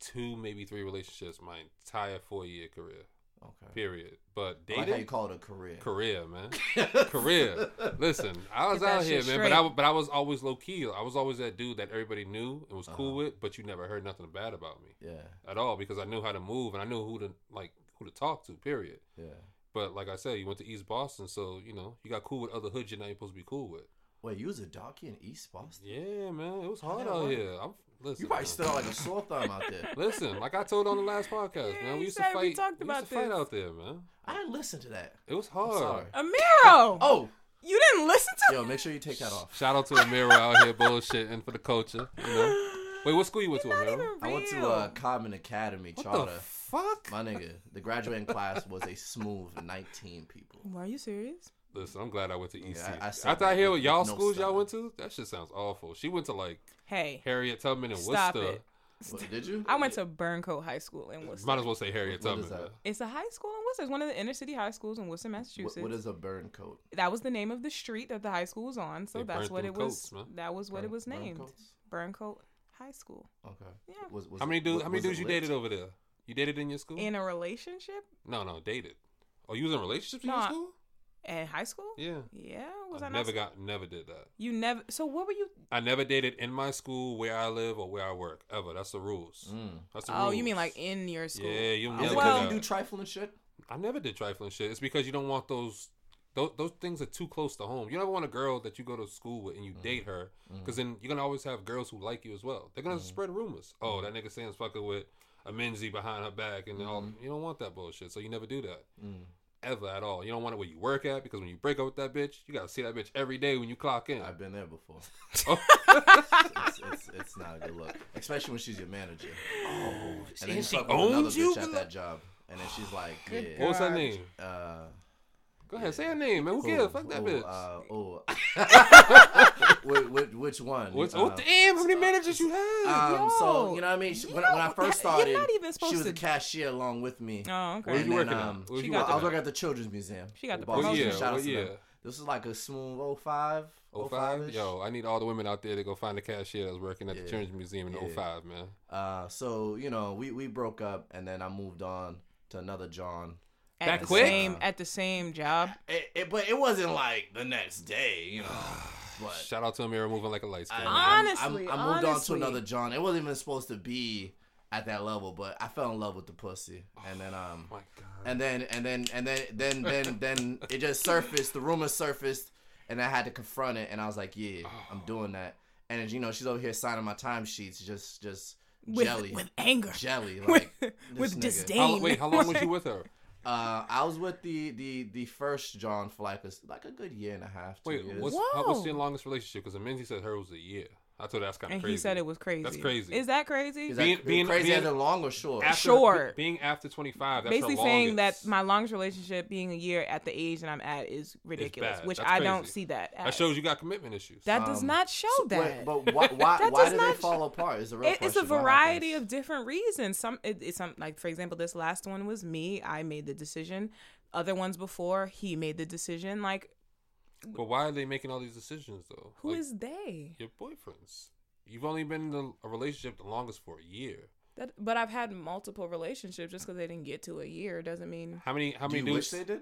two, 0.00 0.37
maybe 0.37 0.64
three 0.64 0.83
relationships 0.83 1.38
my 1.40 1.59
entire 1.85 2.18
four 2.18 2.46
year 2.46 2.68
career. 2.68 3.05
Okay. 3.42 3.72
Period. 3.74 4.16
But 4.35 4.61
I 4.70 4.74
like 4.81 4.88
how 4.90 4.96
you 4.96 5.05
call 5.05 5.26
it 5.31 5.35
a 5.35 5.38
career. 5.38 5.76
career, 5.76 6.26
man. 6.26 6.50
career. 7.07 7.68
Listen, 7.98 8.37
I 8.55 8.72
was 8.72 8.83
out 8.83 9.03
here, 9.03 9.22
shit 9.22 9.26
man, 9.29 9.38
but 9.38 9.46
straight. 9.46 9.53
I 9.53 9.57
w- 9.57 9.74
but 9.74 9.85
I 9.85 9.90
was 9.90 10.09
always 10.09 10.42
low 10.42 10.57
key. 10.57 10.85
I 10.85 11.03
was 11.03 11.16
always 11.16 11.38
that 11.38 11.57
dude 11.57 11.79
that 11.79 11.90
everybody 11.90 12.24
knew 12.24 12.66
and 12.68 12.76
was 12.76 12.87
cool 12.88 13.09
Uh-huh. 13.09 13.16
with, 13.26 13.40
but 13.40 13.59
you 13.59 13.64
never 13.64 13.87
heard 13.87 14.05
nothing 14.05 14.29
bad 14.33 14.55
about 14.55 14.83
me 14.83 14.90
Yeah, 15.00 15.22
at 15.48 15.59
all 15.59 15.76
because 15.76 15.98
I 15.98 16.05
knew 16.05 16.22
how 16.22 16.33
to 16.33 16.40
move 16.40 16.74
and 16.74 16.83
I 16.83 16.87
knew 16.87 17.05
who 17.05 17.18
to 17.20 17.33
like 17.50 17.72
who 17.98 18.05
to 18.07 18.11
talk 18.11 18.46
to. 18.46 18.53
Period. 18.53 19.00
yeah. 19.16 19.26
But 19.72 19.94
like 19.94 20.09
I 20.09 20.16
said, 20.16 20.38
you 20.38 20.46
went 20.46 20.59
to 20.59 20.66
East 20.66 20.87
Boston, 20.87 21.29
so 21.29 21.61
you 21.64 21.72
know 21.72 21.96
you 22.03 22.11
got 22.11 22.24
cool 22.24 22.40
with 22.40 22.50
other 22.53 22.68
hoods 22.70 22.90
you're 22.90 22.98
not 23.00 23.09
supposed 23.09 23.33
to 23.35 23.37
be 23.38 23.44
cool 23.46 23.68
with. 23.68 23.83
Wait, 24.22 24.38
you 24.38 24.46
was 24.48 24.59
a 24.61 24.66
darky 24.66 25.09
in 25.09 25.16
East 25.20 25.50
Boston? 25.52 25.87
Yeah, 25.88 26.30
man, 26.30 26.61
it 26.64 26.70
was 26.70 26.80
hard 26.80 27.06
Yeah, 27.06 27.12
out 27.12 27.22
what? 27.22 27.30
here. 27.30 27.56
I'm 27.62 27.70
listen. 28.02 28.22
You 28.22 28.26
probably 28.28 28.42
man. 28.44 28.46
stood 28.46 28.66
out 28.66 28.74
like 28.74 28.85
a 28.85 28.94
sore 28.94 29.22
thumb 29.28 29.50
out 29.50 29.62
there. 29.70 29.88
Listen, 29.96 30.38
like 30.40 30.54
I 30.54 30.62
told 30.64 30.87
on 30.87 30.96
the 30.96 31.02
last 31.02 31.30
podcast, 31.30 31.74
Yeah, 31.74 31.83
man, 31.85 31.92
we 31.94 31.98
you 32.00 32.04
used 32.06 32.16
to 32.18 32.22
said 32.24 32.35
we 32.35 32.40
fight. 32.48 32.56
talked 32.56 32.80
we 32.80 32.85
about 32.85 32.96
used 33.00 33.09
to 33.09 33.14
fight 33.14 33.30
out 33.33 33.50
there, 33.50 33.72
man. 33.72 34.00
I 34.26 34.35
didn't 34.35 34.52
listen 34.52 34.80
to 34.80 34.88
that. 34.90 35.14
It 35.26 35.35
was 35.35 35.48
hard. 35.48 35.78
sorry. 35.78 36.04
Amiro, 36.14 36.98
Oh, 37.00 37.28
you 37.62 37.78
didn't 37.92 38.09
listen 38.09 38.35
to 38.48 38.54
yo, 38.56 38.64
make 38.64 38.78
sure 38.78 38.92
you 38.92 38.98
take 38.98 39.18
that 39.18 39.33
off. 39.33 39.56
Shout 39.56 39.74
out 39.76 39.87
to 39.87 39.94
Amira 39.94 40.33
out 40.33 40.64
here 40.64 40.74
bullshitting 40.74 41.44
for 41.44 41.50
the 41.52 41.59
culture. 41.59 42.09
You 42.18 42.35
know. 42.35 42.66
Wait, 43.06 43.14
what 43.14 43.24
school 43.26 43.40
you 43.42 43.50
went 43.50 43.62
to, 43.62 43.68
Not 43.68 43.78
Amira? 43.78 43.92
even 43.94 44.06
I 44.22 44.33
went 44.33 44.46
to 44.48 44.56
real. 44.56 44.66
uh, 44.66 44.88
Codman 44.90 45.33
Academy 45.35 45.92
What 45.94 46.04
charter. 46.04 46.33
the 46.35 46.40
fuck? 46.40 47.11
My 47.11 47.22
nigga, 47.22 47.52
the 47.72 47.80
graduating 47.80 48.26
class 48.26 48.66
was 48.66 48.83
a 48.87 48.94
smooth 48.94 49.48
19 49.62 50.26
people. 50.26 50.61
Why 50.64 50.83
Are 50.83 50.87
you 50.87 50.98
serious? 50.98 51.50
Listen, 51.74 52.00
I'm 52.00 52.11
glad 52.11 52.30
I 52.30 52.37
went 52.37 52.50
to 52.52 52.59
EC. 52.59 52.76
Yeah, 52.76 52.98
I- 53.00 53.06
I 53.09 53.11
said 53.11 53.30
After 53.30 53.44
I 53.44 53.50
that 53.50 53.56
hear 53.59 53.70
with 53.70 53.78
what 53.78 53.85
y'all 53.85 54.04
no 54.04 54.14
schools 54.14 54.37
y'all 54.38 54.54
went 54.54 54.68
to, 54.70 54.92
that 54.98 55.12
shit 55.12 55.26
sounds 55.28 55.50
awful. 55.54 55.94
She 55.94 56.09
went 56.09 56.26
to 56.26 56.33
like 56.33 56.61
Hey, 56.87 57.20
Harriet 57.24 57.61
Tubman 57.61 57.92
and 57.92 58.00
Stop 58.00 58.35
Worcester. 58.35 58.52
it. 58.54 58.62
What, 59.11 59.30
did 59.30 59.46
you? 59.46 59.64
I 59.66 59.76
went 59.76 59.94
to 59.94 60.04
Burncoat 60.04 60.62
High 60.64 60.78
School 60.78 61.11
in 61.11 61.26
Worcester. 61.26 61.46
Might 61.46 61.59
as 61.59 61.64
well 61.64 61.74
say 61.74 61.90
Harriet 61.90 62.22
What 62.22 62.30
Tubman. 62.30 62.44
is 62.44 62.50
that? 62.50 62.70
It's 62.85 63.00
a 63.00 63.06
high 63.06 63.28
school 63.30 63.50
in 63.50 63.64
Worcester. 63.64 63.83
It's 63.85 63.90
one 63.90 64.02
of 64.02 64.09
the 64.09 64.18
inner 64.20 64.35
city 64.35 64.52
high 64.52 64.72
schools 64.72 64.98
in 64.98 65.09
Worcester, 65.09 65.28
What, 65.28 65.38
Massachusetts. 65.38 65.83
what 65.83 65.92
is 65.92 66.04
a 66.06 66.12
burn 66.12 66.50
coat? 66.50 66.80
that 66.92 67.11
was 67.11 67.22
the 67.22 67.30
name 67.30 67.50
of 67.50 67.62
the 67.62 67.70
street 67.70 68.09
that 68.11 68.22
the 68.22 68.30
high 68.30 68.44
school 68.44 68.64
was 68.66 68.76
on, 68.76 69.06
so 69.06 69.20
They 69.20 69.24
that's 69.24 69.48
what 69.48 69.62
them 69.62 69.74
it 69.74 69.78
was. 69.78 69.94
coats, 70.11 70.12
man. 70.12 70.24
that 70.35 70.54
was 70.54 70.70
what 70.70 70.85
it 70.85 70.90
was 70.90 71.06
named. 71.06 71.38
coats? 71.38 71.72
Burncoat 71.90 72.38
High 72.78 72.90
School. 72.90 73.30
Okay. 73.46 73.64
Yeah. 73.88 73.94
Was, 74.11 74.28
was 74.28 74.40
How 74.40 74.46
many 74.46 74.61
dudes? 74.61 74.74
was- 74.76 74.83
How 74.83 74.88
many 74.90 75.02
dudes 75.02 75.18
you 75.18 75.24
lit? 75.24 75.40
dated 75.42 75.50
over 75.50 75.68
there? 75.70 75.87
You 76.26 76.35
dated 76.35 76.59
in 76.59 76.68
your 76.68 76.78
school? 76.78 76.98
In 76.98 77.14
a 77.14 77.24
relationship 77.24 78.04
no, 78.26 78.42
no, 78.44 78.61
dated. 78.61 78.96
Oh, 79.48 79.54
you 79.54 79.64
was 79.64 79.72
in 79.72 79.80
relationships 79.80 80.24
in 80.24 80.30
your 80.30 80.42
school? 80.42 80.68
At 81.24 81.46
high 81.46 81.64
school? 81.64 81.92
Yeah. 81.96 82.18
Yeah, 82.33 82.64
was 82.90 83.02
I 83.02 83.06
I, 83.06 83.09
not? 83.09 83.18
never 83.18 83.33
got, 83.33 83.59
never 83.59 83.87
did 83.87 84.06
that. 84.06 84.26
you 84.38 84.52
never. 84.52 84.83
So 84.88 85.06
what 85.06 85.26
were 85.26 85.33
you? 85.33 85.48
I 85.70 85.80
never 85.80 86.04
dated 86.04 86.35
in 86.35 86.50
my 86.50 86.70
school, 86.70 87.16
where 87.18 87.37
I 87.37 87.48
live, 87.48 87.78
or 87.78 87.88
where 87.88 88.04
I 88.04 88.12
work 88.12 88.42
ever. 88.50 88.72
That's 88.74 88.92
the 88.92 89.00
rules. 89.00 89.52
Mm. 89.54 89.78
That's 89.92 90.06
the 90.06 90.16
Oh, 90.16 90.24
rules. 90.24 90.37
you 90.37 90.44
mean 90.44 90.56
like 90.56 90.76
in 90.76 91.09
your 91.09 91.28
school? 91.28 91.50
Yeah, 91.50 91.72
you 91.72 91.92
never 91.92 92.09
do 92.09 92.16
well- 92.16 92.44
you 92.44 92.50
do 92.50 92.61
trifling 92.61 93.06
shit? 93.06 93.33
I 93.68 93.76
never 93.76 94.00
did 94.00 94.16
trifling 94.16 94.50
shit. 94.50 94.70
It's 94.70 94.80
because 94.80 95.06
you 95.06 95.12
don't 95.12 95.28
want 95.28 95.48
those. 95.48 95.88
Those, 96.35 96.52
those 96.56 96.70
things 96.80 97.02
are 97.02 97.06
too 97.06 97.26
close 97.26 97.56
to 97.56 97.64
home. 97.64 97.90
You 97.90 97.98
never 97.98 98.11
want 98.11 98.24
a 98.24 98.28
girl 98.28 98.61
that 98.61 98.78
you 98.78 98.85
go 98.85 98.96
to 98.96 99.09
school 99.09 99.42
with 99.42 99.56
and 99.56 99.64
you 99.64 99.72
mm. 99.72 99.83
date 99.83 100.04
her, 100.04 100.30
mm. 100.52 100.61
because 100.61 100.76
then 100.76 100.96
you're 101.00 101.09
gonna 101.09 101.22
always 101.22 101.42
have 101.42 101.64
girls 101.64 101.90
who 101.90 101.98
like 101.98 102.24
you 102.24 102.33
as 102.35 102.44
well. 102.44 102.70
They're 102.74 102.85
gonna 102.85 102.96
mm. 102.96 103.00
spread 103.00 103.30
rumors. 103.30 103.74
Oh, 103.83 104.00
that 104.00 104.14
nigga 104.14 104.30
Sam's 104.30 104.54
fucking 104.54 104.85
with 104.85 105.06
a 105.44 105.52
Menzie 105.52 105.90
behind 105.90 106.24
her 106.24 106.30
back, 106.30 106.68
and 106.68 106.80
all. 106.83 107.04
You 107.20 107.30
don't 107.30 107.42
want 107.42 107.59
that 107.59 107.74
bullshit, 107.74 108.12
so 108.12 108.20
you 108.20 108.28
never 108.28 108.46
do 108.46 108.62
that 108.62 108.85
Mm. 109.04 109.22
Ever 109.62 109.88
at 109.88 110.03
all. 110.03 110.25
You 110.25 110.31
don't 110.33 110.42
want 110.42 110.55
it 110.55 110.59
where 110.59 110.68
you 110.68 110.79
work 110.79 111.05
at, 111.05 111.23
because 111.23 111.40
when 111.40 111.49
you 111.49 111.57
break 111.57 111.79
up 111.79 111.87
with 111.87 111.96
that 111.96 112.12
bitch, 112.14 112.37
you 112.46 112.55
gotta 112.55 112.68
see 112.68 112.83
that 112.83 112.94
bitch 112.94 113.11
every 113.14 113.38
day 113.38 113.57
when 113.57 113.68
you 113.68 113.77
clock 113.77 114.09
in. 114.11 114.23
I've 114.23 114.38
been 114.38 114.53
there 114.53 114.66
before. 114.66 115.01
Oh. 115.49 115.59
it's, 116.68 116.81
it's, 116.92 117.11
it's 117.14 117.37
not 117.38 117.57
a 117.57 117.66
good 117.66 117.77
look, 117.77 117.94
especially 118.14 118.53
when 118.53 118.59
she's 118.59 118.79
your 118.79 118.88
manager. 118.88 119.29
Oh, 119.66 120.14
And 120.42 120.51
then 120.51 120.57
you 120.59 120.62
she 120.62 120.77
fuck 120.77 120.88
with 120.88 120.96
another 120.96 121.14
owns 121.16 121.37
you. 121.37 121.55
bitch 121.55 121.62
at 121.62 121.73
that 121.73 121.90
job, 121.90 122.20
and 122.49 122.59
then 122.61 122.66
she's 122.77 122.92
like, 122.92 123.14
Good 123.29 123.49
yeah. 123.53 123.61
What 123.61 123.68
was 123.70 123.79
her 123.79 123.90
name? 123.90 124.20
Uh, 124.38 124.85
Go 125.70 125.76
ahead, 125.76 125.94
say 125.94 126.04
her 126.04 126.14
name, 126.14 126.44
man. 126.44 126.54
Who 126.54 126.62
cares? 126.62 126.90
Fuck 126.90 127.09
that 127.09 127.20
oh, 127.20 127.24
bitch. 127.24 127.44
Uh, 127.46 127.92
oh. 127.92 128.22
which, 129.85 130.09
which, 130.09 130.30
which 130.35 130.61
one? 130.61 130.92
What's, 130.92 131.14
Uh, 131.14 131.18
oh 131.22 131.35
damn! 131.37 131.76
How 131.76 131.85
many 131.85 131.94
managers 132.00 132.40
you 132.40 132.50
have? 132.50 133.20
Um, 133.20 133.30
so 133.38 133.44
Yo, 133.68 133.74
you 133.76 133.80
know 133.80 133.87
what 133.88 133.96
I 133.96 133.96
mean. 133.96 134.14
She, 134.14 134.26
when, 134.26 134.37
when 134.42 134.44
I 134.44 134.66
know, 134.66 134.72
first 134.72 135.02
you're 135.02 135.12
started, 135.12 135.33
not 135.35 135.48
even 135.54 135.72
supposed 135.72 135.90
she 135.92 135.96
was 135.96 136.04
to- 136.06 136.11
a 136.11 136.14
cashier 136.14 136.68
along 136.68 137.02
with 137.02 137.20
me. 137.20 137.44
Oh, 137.48 137.76
okay. 137.78 137.92
Where 137.92 138.00
you 138.00 138.04
And 138.06 138.14
working 138.14 138.30
then, 138.30 138.38
at? 138.38 138.48
um, 138.48 138.64
Where 138.68 138.80
she 138.80 138.87
you 138.87 138.92
got 138.92 139.09
I 139.09 139.14
was 139.14 139.22
working 139.22 139.38
at 139.38 139.44
the 139.44 139.52
Children's 139.52 139.92
Museum. 139.92 140.26
She 140.35 140.46
got 140.48 140.61
the 140.61 140.66
Boston. 140.66 140.87
What 140.88 140.96
year? 140.96 141.12
Shout 141.12 141.22
out 141.22 141.33
What 141.35 141.44
to 141.44 141.52
them. 141.54 141.68
This 142.02 142.14
is 142.14 142.22
like 142.22 142.46
a 142.46 142.54
smooth 142.54 143.18
05. 143.22 143.64
Oh 143.92 144.09
five? 144.09 144.50
Yo, 144.50 144.80
I 144.80 144.90
need 144.90 145.04
all 145.04 145.18
the 145.20 145.26
women 145.26 145.46
out 145.46 145.62
there 145.62 145.76
to 145.76 145.83
go 145.85 145.94
find 145.94 146.16
the 146.16 146.22
cashier 146.22 146.64
that's 146.66 146.78
working 146.78 147.09
at 147.11 147.16
the 147.16 147.22
Children's 147.28 147.52
Museum 147.52 147.88
in 147.88 147.92
Yeah. 147.94 148.00
oh 148.04 148.09
five, 148.09 148.44
man. 148.44 148.64
Uh, 148.88 149.28
so 149.28 149.74
you 149.76 149.90
know, 149.90 150.14
we 150.14 150.30
we 150.30 150.46
broke 150.46 150.80
up, 150.80 151.06
and 151.11 151.26
then 151.28 151.42
I 151.42 151.48
moved 151.48 151.83
on 151.83 152.16
to 152.50 152.59
another 152.59 152.88
John. 152.88 153.35
At 153.81 153.87
That 153.87 154.01
the 154.01 154.07
quick? 154.07 154.27
same 154.27 154.57
at 154.61 154.77
the 154.77 154.85
same 154.85 155.33
job. 155.33 155.71
It, 155.88 156.11
it, 156.14 156.31
but 156.31 156.49
it 156.49 156.59
wasn't 156.59 156.93
like 156.93 157.31
the 157.35 157.45
next 157.45 157.81
day, 157.83 158.29
you 158.31 158.43
know. 158.43 158.49
But 159.23 159.35
Shout 159.35 159.62
out 159.62 159.75
to 159.75 159.83
Amira 159.83 160.09
moving 160.09 160.31
like 160.31 160.45
a 160.45 160.47
light 160.47 160.66
skin. 160.66 160.81
I. 160.87 161.19
Honestly, 161.19 161.69
I, 161.69 161.75
I 161.77 161.93
moved 161.95 162.05
on 162.07 162.21
to 162.23 162.33
another 162.35 162.62
John. 162.62 162.95
It 162.95 163.03
wasn't 163.03 163.25
even 163.25 163.35
supposed 163.37 163.69
to 163.69 163.77
be 163.77 164.33
at 164.73 164.87
that 164.87 165.03
level, 165.05 165.33
but 165.33 165.59
I 165.61 165.69
fell 165.69 165.93
in 165.93 166.01
love 166.01 166.16
with 166.16 166.27
the 166.27 166.33
pussy, 166.33 166.85
and 167.11 167.21
then 167.21 167.35
um, 167.35 167.66
my 167.71 167.81
God. 167.97 168.07
and 168.25 168.40
then 168.40 168.62
and 168.71 168.83
then 168.83 169.05
and 169.12 169.27
then 169.27 169.40
then 169.53 169.83
then 169.83 170.16
then 170.21 170.59
it 170.71 170.79
just 170.79 171.05
surfaced. 171.05 171.53
The 171.53 171.61
rumor 171.61 171.88
surfaced, 171.88 172.51
and 172.88 173.01
I 173.03 173.09
had 173.11 173.27
to 173.27 173.31
confront 173.31 173.77
it. 173.77 173.88
And 173.93 174.01
I 174.01 174.07
was 174.07 174.16
like, 174.16 174.33
"Yeah, 174.38 174.62
I'm 174.90 175.01
doing 175.07 175.33
that." 175.33 175.57
And 175.90 176.11
you 176.11 176.19
know, 176.19 176.33
she's 176.33 176.47
over 176.47 176.59
here 176.59 176.73
signing 176.73 177.05
my 177.05 177.12
timesheets, 177.14 177.85
just 177.85 178.23
just 178.23 178.57
With, 178.87 179.05
jelly, 179.07 179.33
with 179.33 179.51
anger. 179.59 179.93
jelly, 179.95 180.40
With, 180.40 180.49
like 180.81 180.95
with 181.14 181.19
this 181.19 181.35
nigga. 181.35 181.40
disdain. 181.40 181.79
How, 181.79 181.99
wait, 181.99 182.19
how 182.19 182.29
long 182.29 182.47
was 182.47 182.62
you 182.62 182.69
with 182.77 182.85
her? 182.85 183.03
Uh, 183.44 183.85
I 183.88 184.05
was 184.05 184.18
with 184.18 184.42
the 184.42 184.70
the 184.72 185.05
the 185.12 185.24
first 185.24 185.79
John 185.79 186.11
for 186.11 186.24
like 186.24 186.44
a 186.44 186.50
like 186.68 186.85
a 186.85 186.90
good 186.90 187.12
year 187.12 187.35
and 187.35 187.42
a 187.42 187.48
half. 187.48 187.83
Two 187.83 187.90
Wait, 187.90 188.05
years. 188.05 188.20
what's, 188.20 188.37
how, 188.53 188.66
what's 188.66 188.81
Whoa. 188.81 188.85
your 188.85 188.94
longest 188.94 189.24
relationship? 189.24 189.64
Because 189.64 189.81
Amenzi 189.81 190.07
said 190.07 190.22
her 190.22 190.38
was 190.38 190.50
a 190.50 190.59
year. 190.59 190.88
I 191.22 191.26
told 191.26 191.42
her 191.42 191.46
that's 191.48 191.59
kind 191.59 191.72
of 191.72 191.74
and 191.76 191.83
crazy. 191.83 191.92
he 191.92 191.98
said 191.98 192.16
it 192.16 192.24
was 192.24 192.38
crazy. 192.38 192.62
That's 192.62 192.76
crazy. 192.76 193.14
Is 193.14 193.26
that 193.26 193.46
crazy? 193.46 193.88
Is 193.90 193.96
that 193.98 194.02
being- 194.02 194.18
being- 194.24 194.46
crazy 194.46 194.68
being- 194.68 194.78
as 194.80 194.85
in 194.87 194.96
long 194.98 195.22
or 195.22 195.30
short? 195.30 195.64
After, 195.64 195.80
Short. 195.80 196.37
Being 196.37 196.61
after 196.61 196.88
25, 196.88 197.44
that's 197.44 197.50
Basically 197.54 197.76
her 197.76 197.83
saying 197.83 198.16
that 198.16 198.44
my 198.46 198.62
longest 198.62 198.92
relationship 198.92 199.48
being 199.48 199.70
a 199.70 199.74
year 199.76 200.02
at 200.02 200.24
the 200.24 200.33
age 200.33 200.61
that 200.61 200.68
I'm 200.70 200.80
at 200.80 201.09
is 201.09 201.37
ridiculous, 201.44 201.98
bad. 201.98 202.06
which 202.06 202.16
That's 202.18 202.30
I 202.30 202.40
don't 202.40 202.66
see 202.66 202.87
that. 202.87 203.12
That 203.16 203.35
shows 203.35 203.56
you 203.56 203.62
got 203.62 203.78
commitment 203.78 204.14
issues. 204.14 204.42
That 204.44 204.64
does 204.66 204.80
Um, 204.80 204.87
not 204.87 205.09
show 205.11 205.28
So- 205.37 205.44
that. 205.48 205.76
wait, 205.78 205.85
but 205.85 206.14
why 206.14 206.26
why, 206.33 206.59
That 206.59 206.72
why 206.72 206.85
does 206.85 206.92
do 206.92 206.98
they 206.98 207.04
not- 207.06 207.16
fall 207.16 207.42
apart? 207.44 207.80
Is 207.80 207.92
a 207.92 207.98
real 207.98 208.11
It- 208.11 208.18
it's 208.22 208.37
a 208.37 208.42
variety 208.42 209.12
of 209.12 209.28
different 209.28 209.66
reasons. 209.66 210.18
Some 210.18 210.38
it, 210.42 210.59
it's 210.62 210.78
some 210.78 210.94
like 210.98 211.18
for 211.20 211.28
example, 211.28 211.56
this 211.59 211.74
last 211.74 212.06
one 212.06 212.26
was 212.26 212.44
me. 212.44 212.83
I 212.83 213.02
made 213.02 213.26
the 213.26 213.35
decision. 213.35 213.90
Other 214.33 214.54
ones 214.54 214.76
before 214.76 215.26
he 215.26 215.56
made 215.56 215.76
the 215.76 215.85
decision. 215.87 216.40
Like 216.40 216.70
but 217.46 217.64
why 217.64 217.85
are 217.85 217.92
they 217.92 218.05
making 218.05 218.31
all 218.31 218.40
these 218.40 218.55
decisions 218.55 219.07
though? 219.09 219.33
who 219.42 219.50
Like, 219.50 219.59
is 219.61 219.79
they? 219.79 220.37
your 220.38 220.48
boyfriends? 220.61 221.29
You've 221.66 221.85
only 221.85 222.05
been 222.05 222.33
in 222.35 222.53
a 222.64 222.68
relationship 222.68 223.18
the 223.18 223.24
longest 223.29 223.64
for 223.64 223.79
a 223.79 223.83
year. 223.85 224.29
That, 224.57 224.72
but 224.76 224.96
I've 224.96 225.11
had 225.11 225.31
multiple 225.33 225.88
relationships. 225.88 226.50
Just 226.50 226.66
because 226.66 226.76
they 226.76 226.87
didn't 226.87 227.05
get 227.05 227.22
to 227.24 227.40
a 227.40 227.46
year 227.46 227.81
doesn't 227.83 228.11
mean. 228.11 228.42
How 228.44 228.53
many? 228.53 228.72
How 228.72 228.88
Do 228.88 228.96
many 228.96 229.09
you 229.09 229.14
wish 229.14 229.31
they 229.31 229.44
did? 229.44 229.61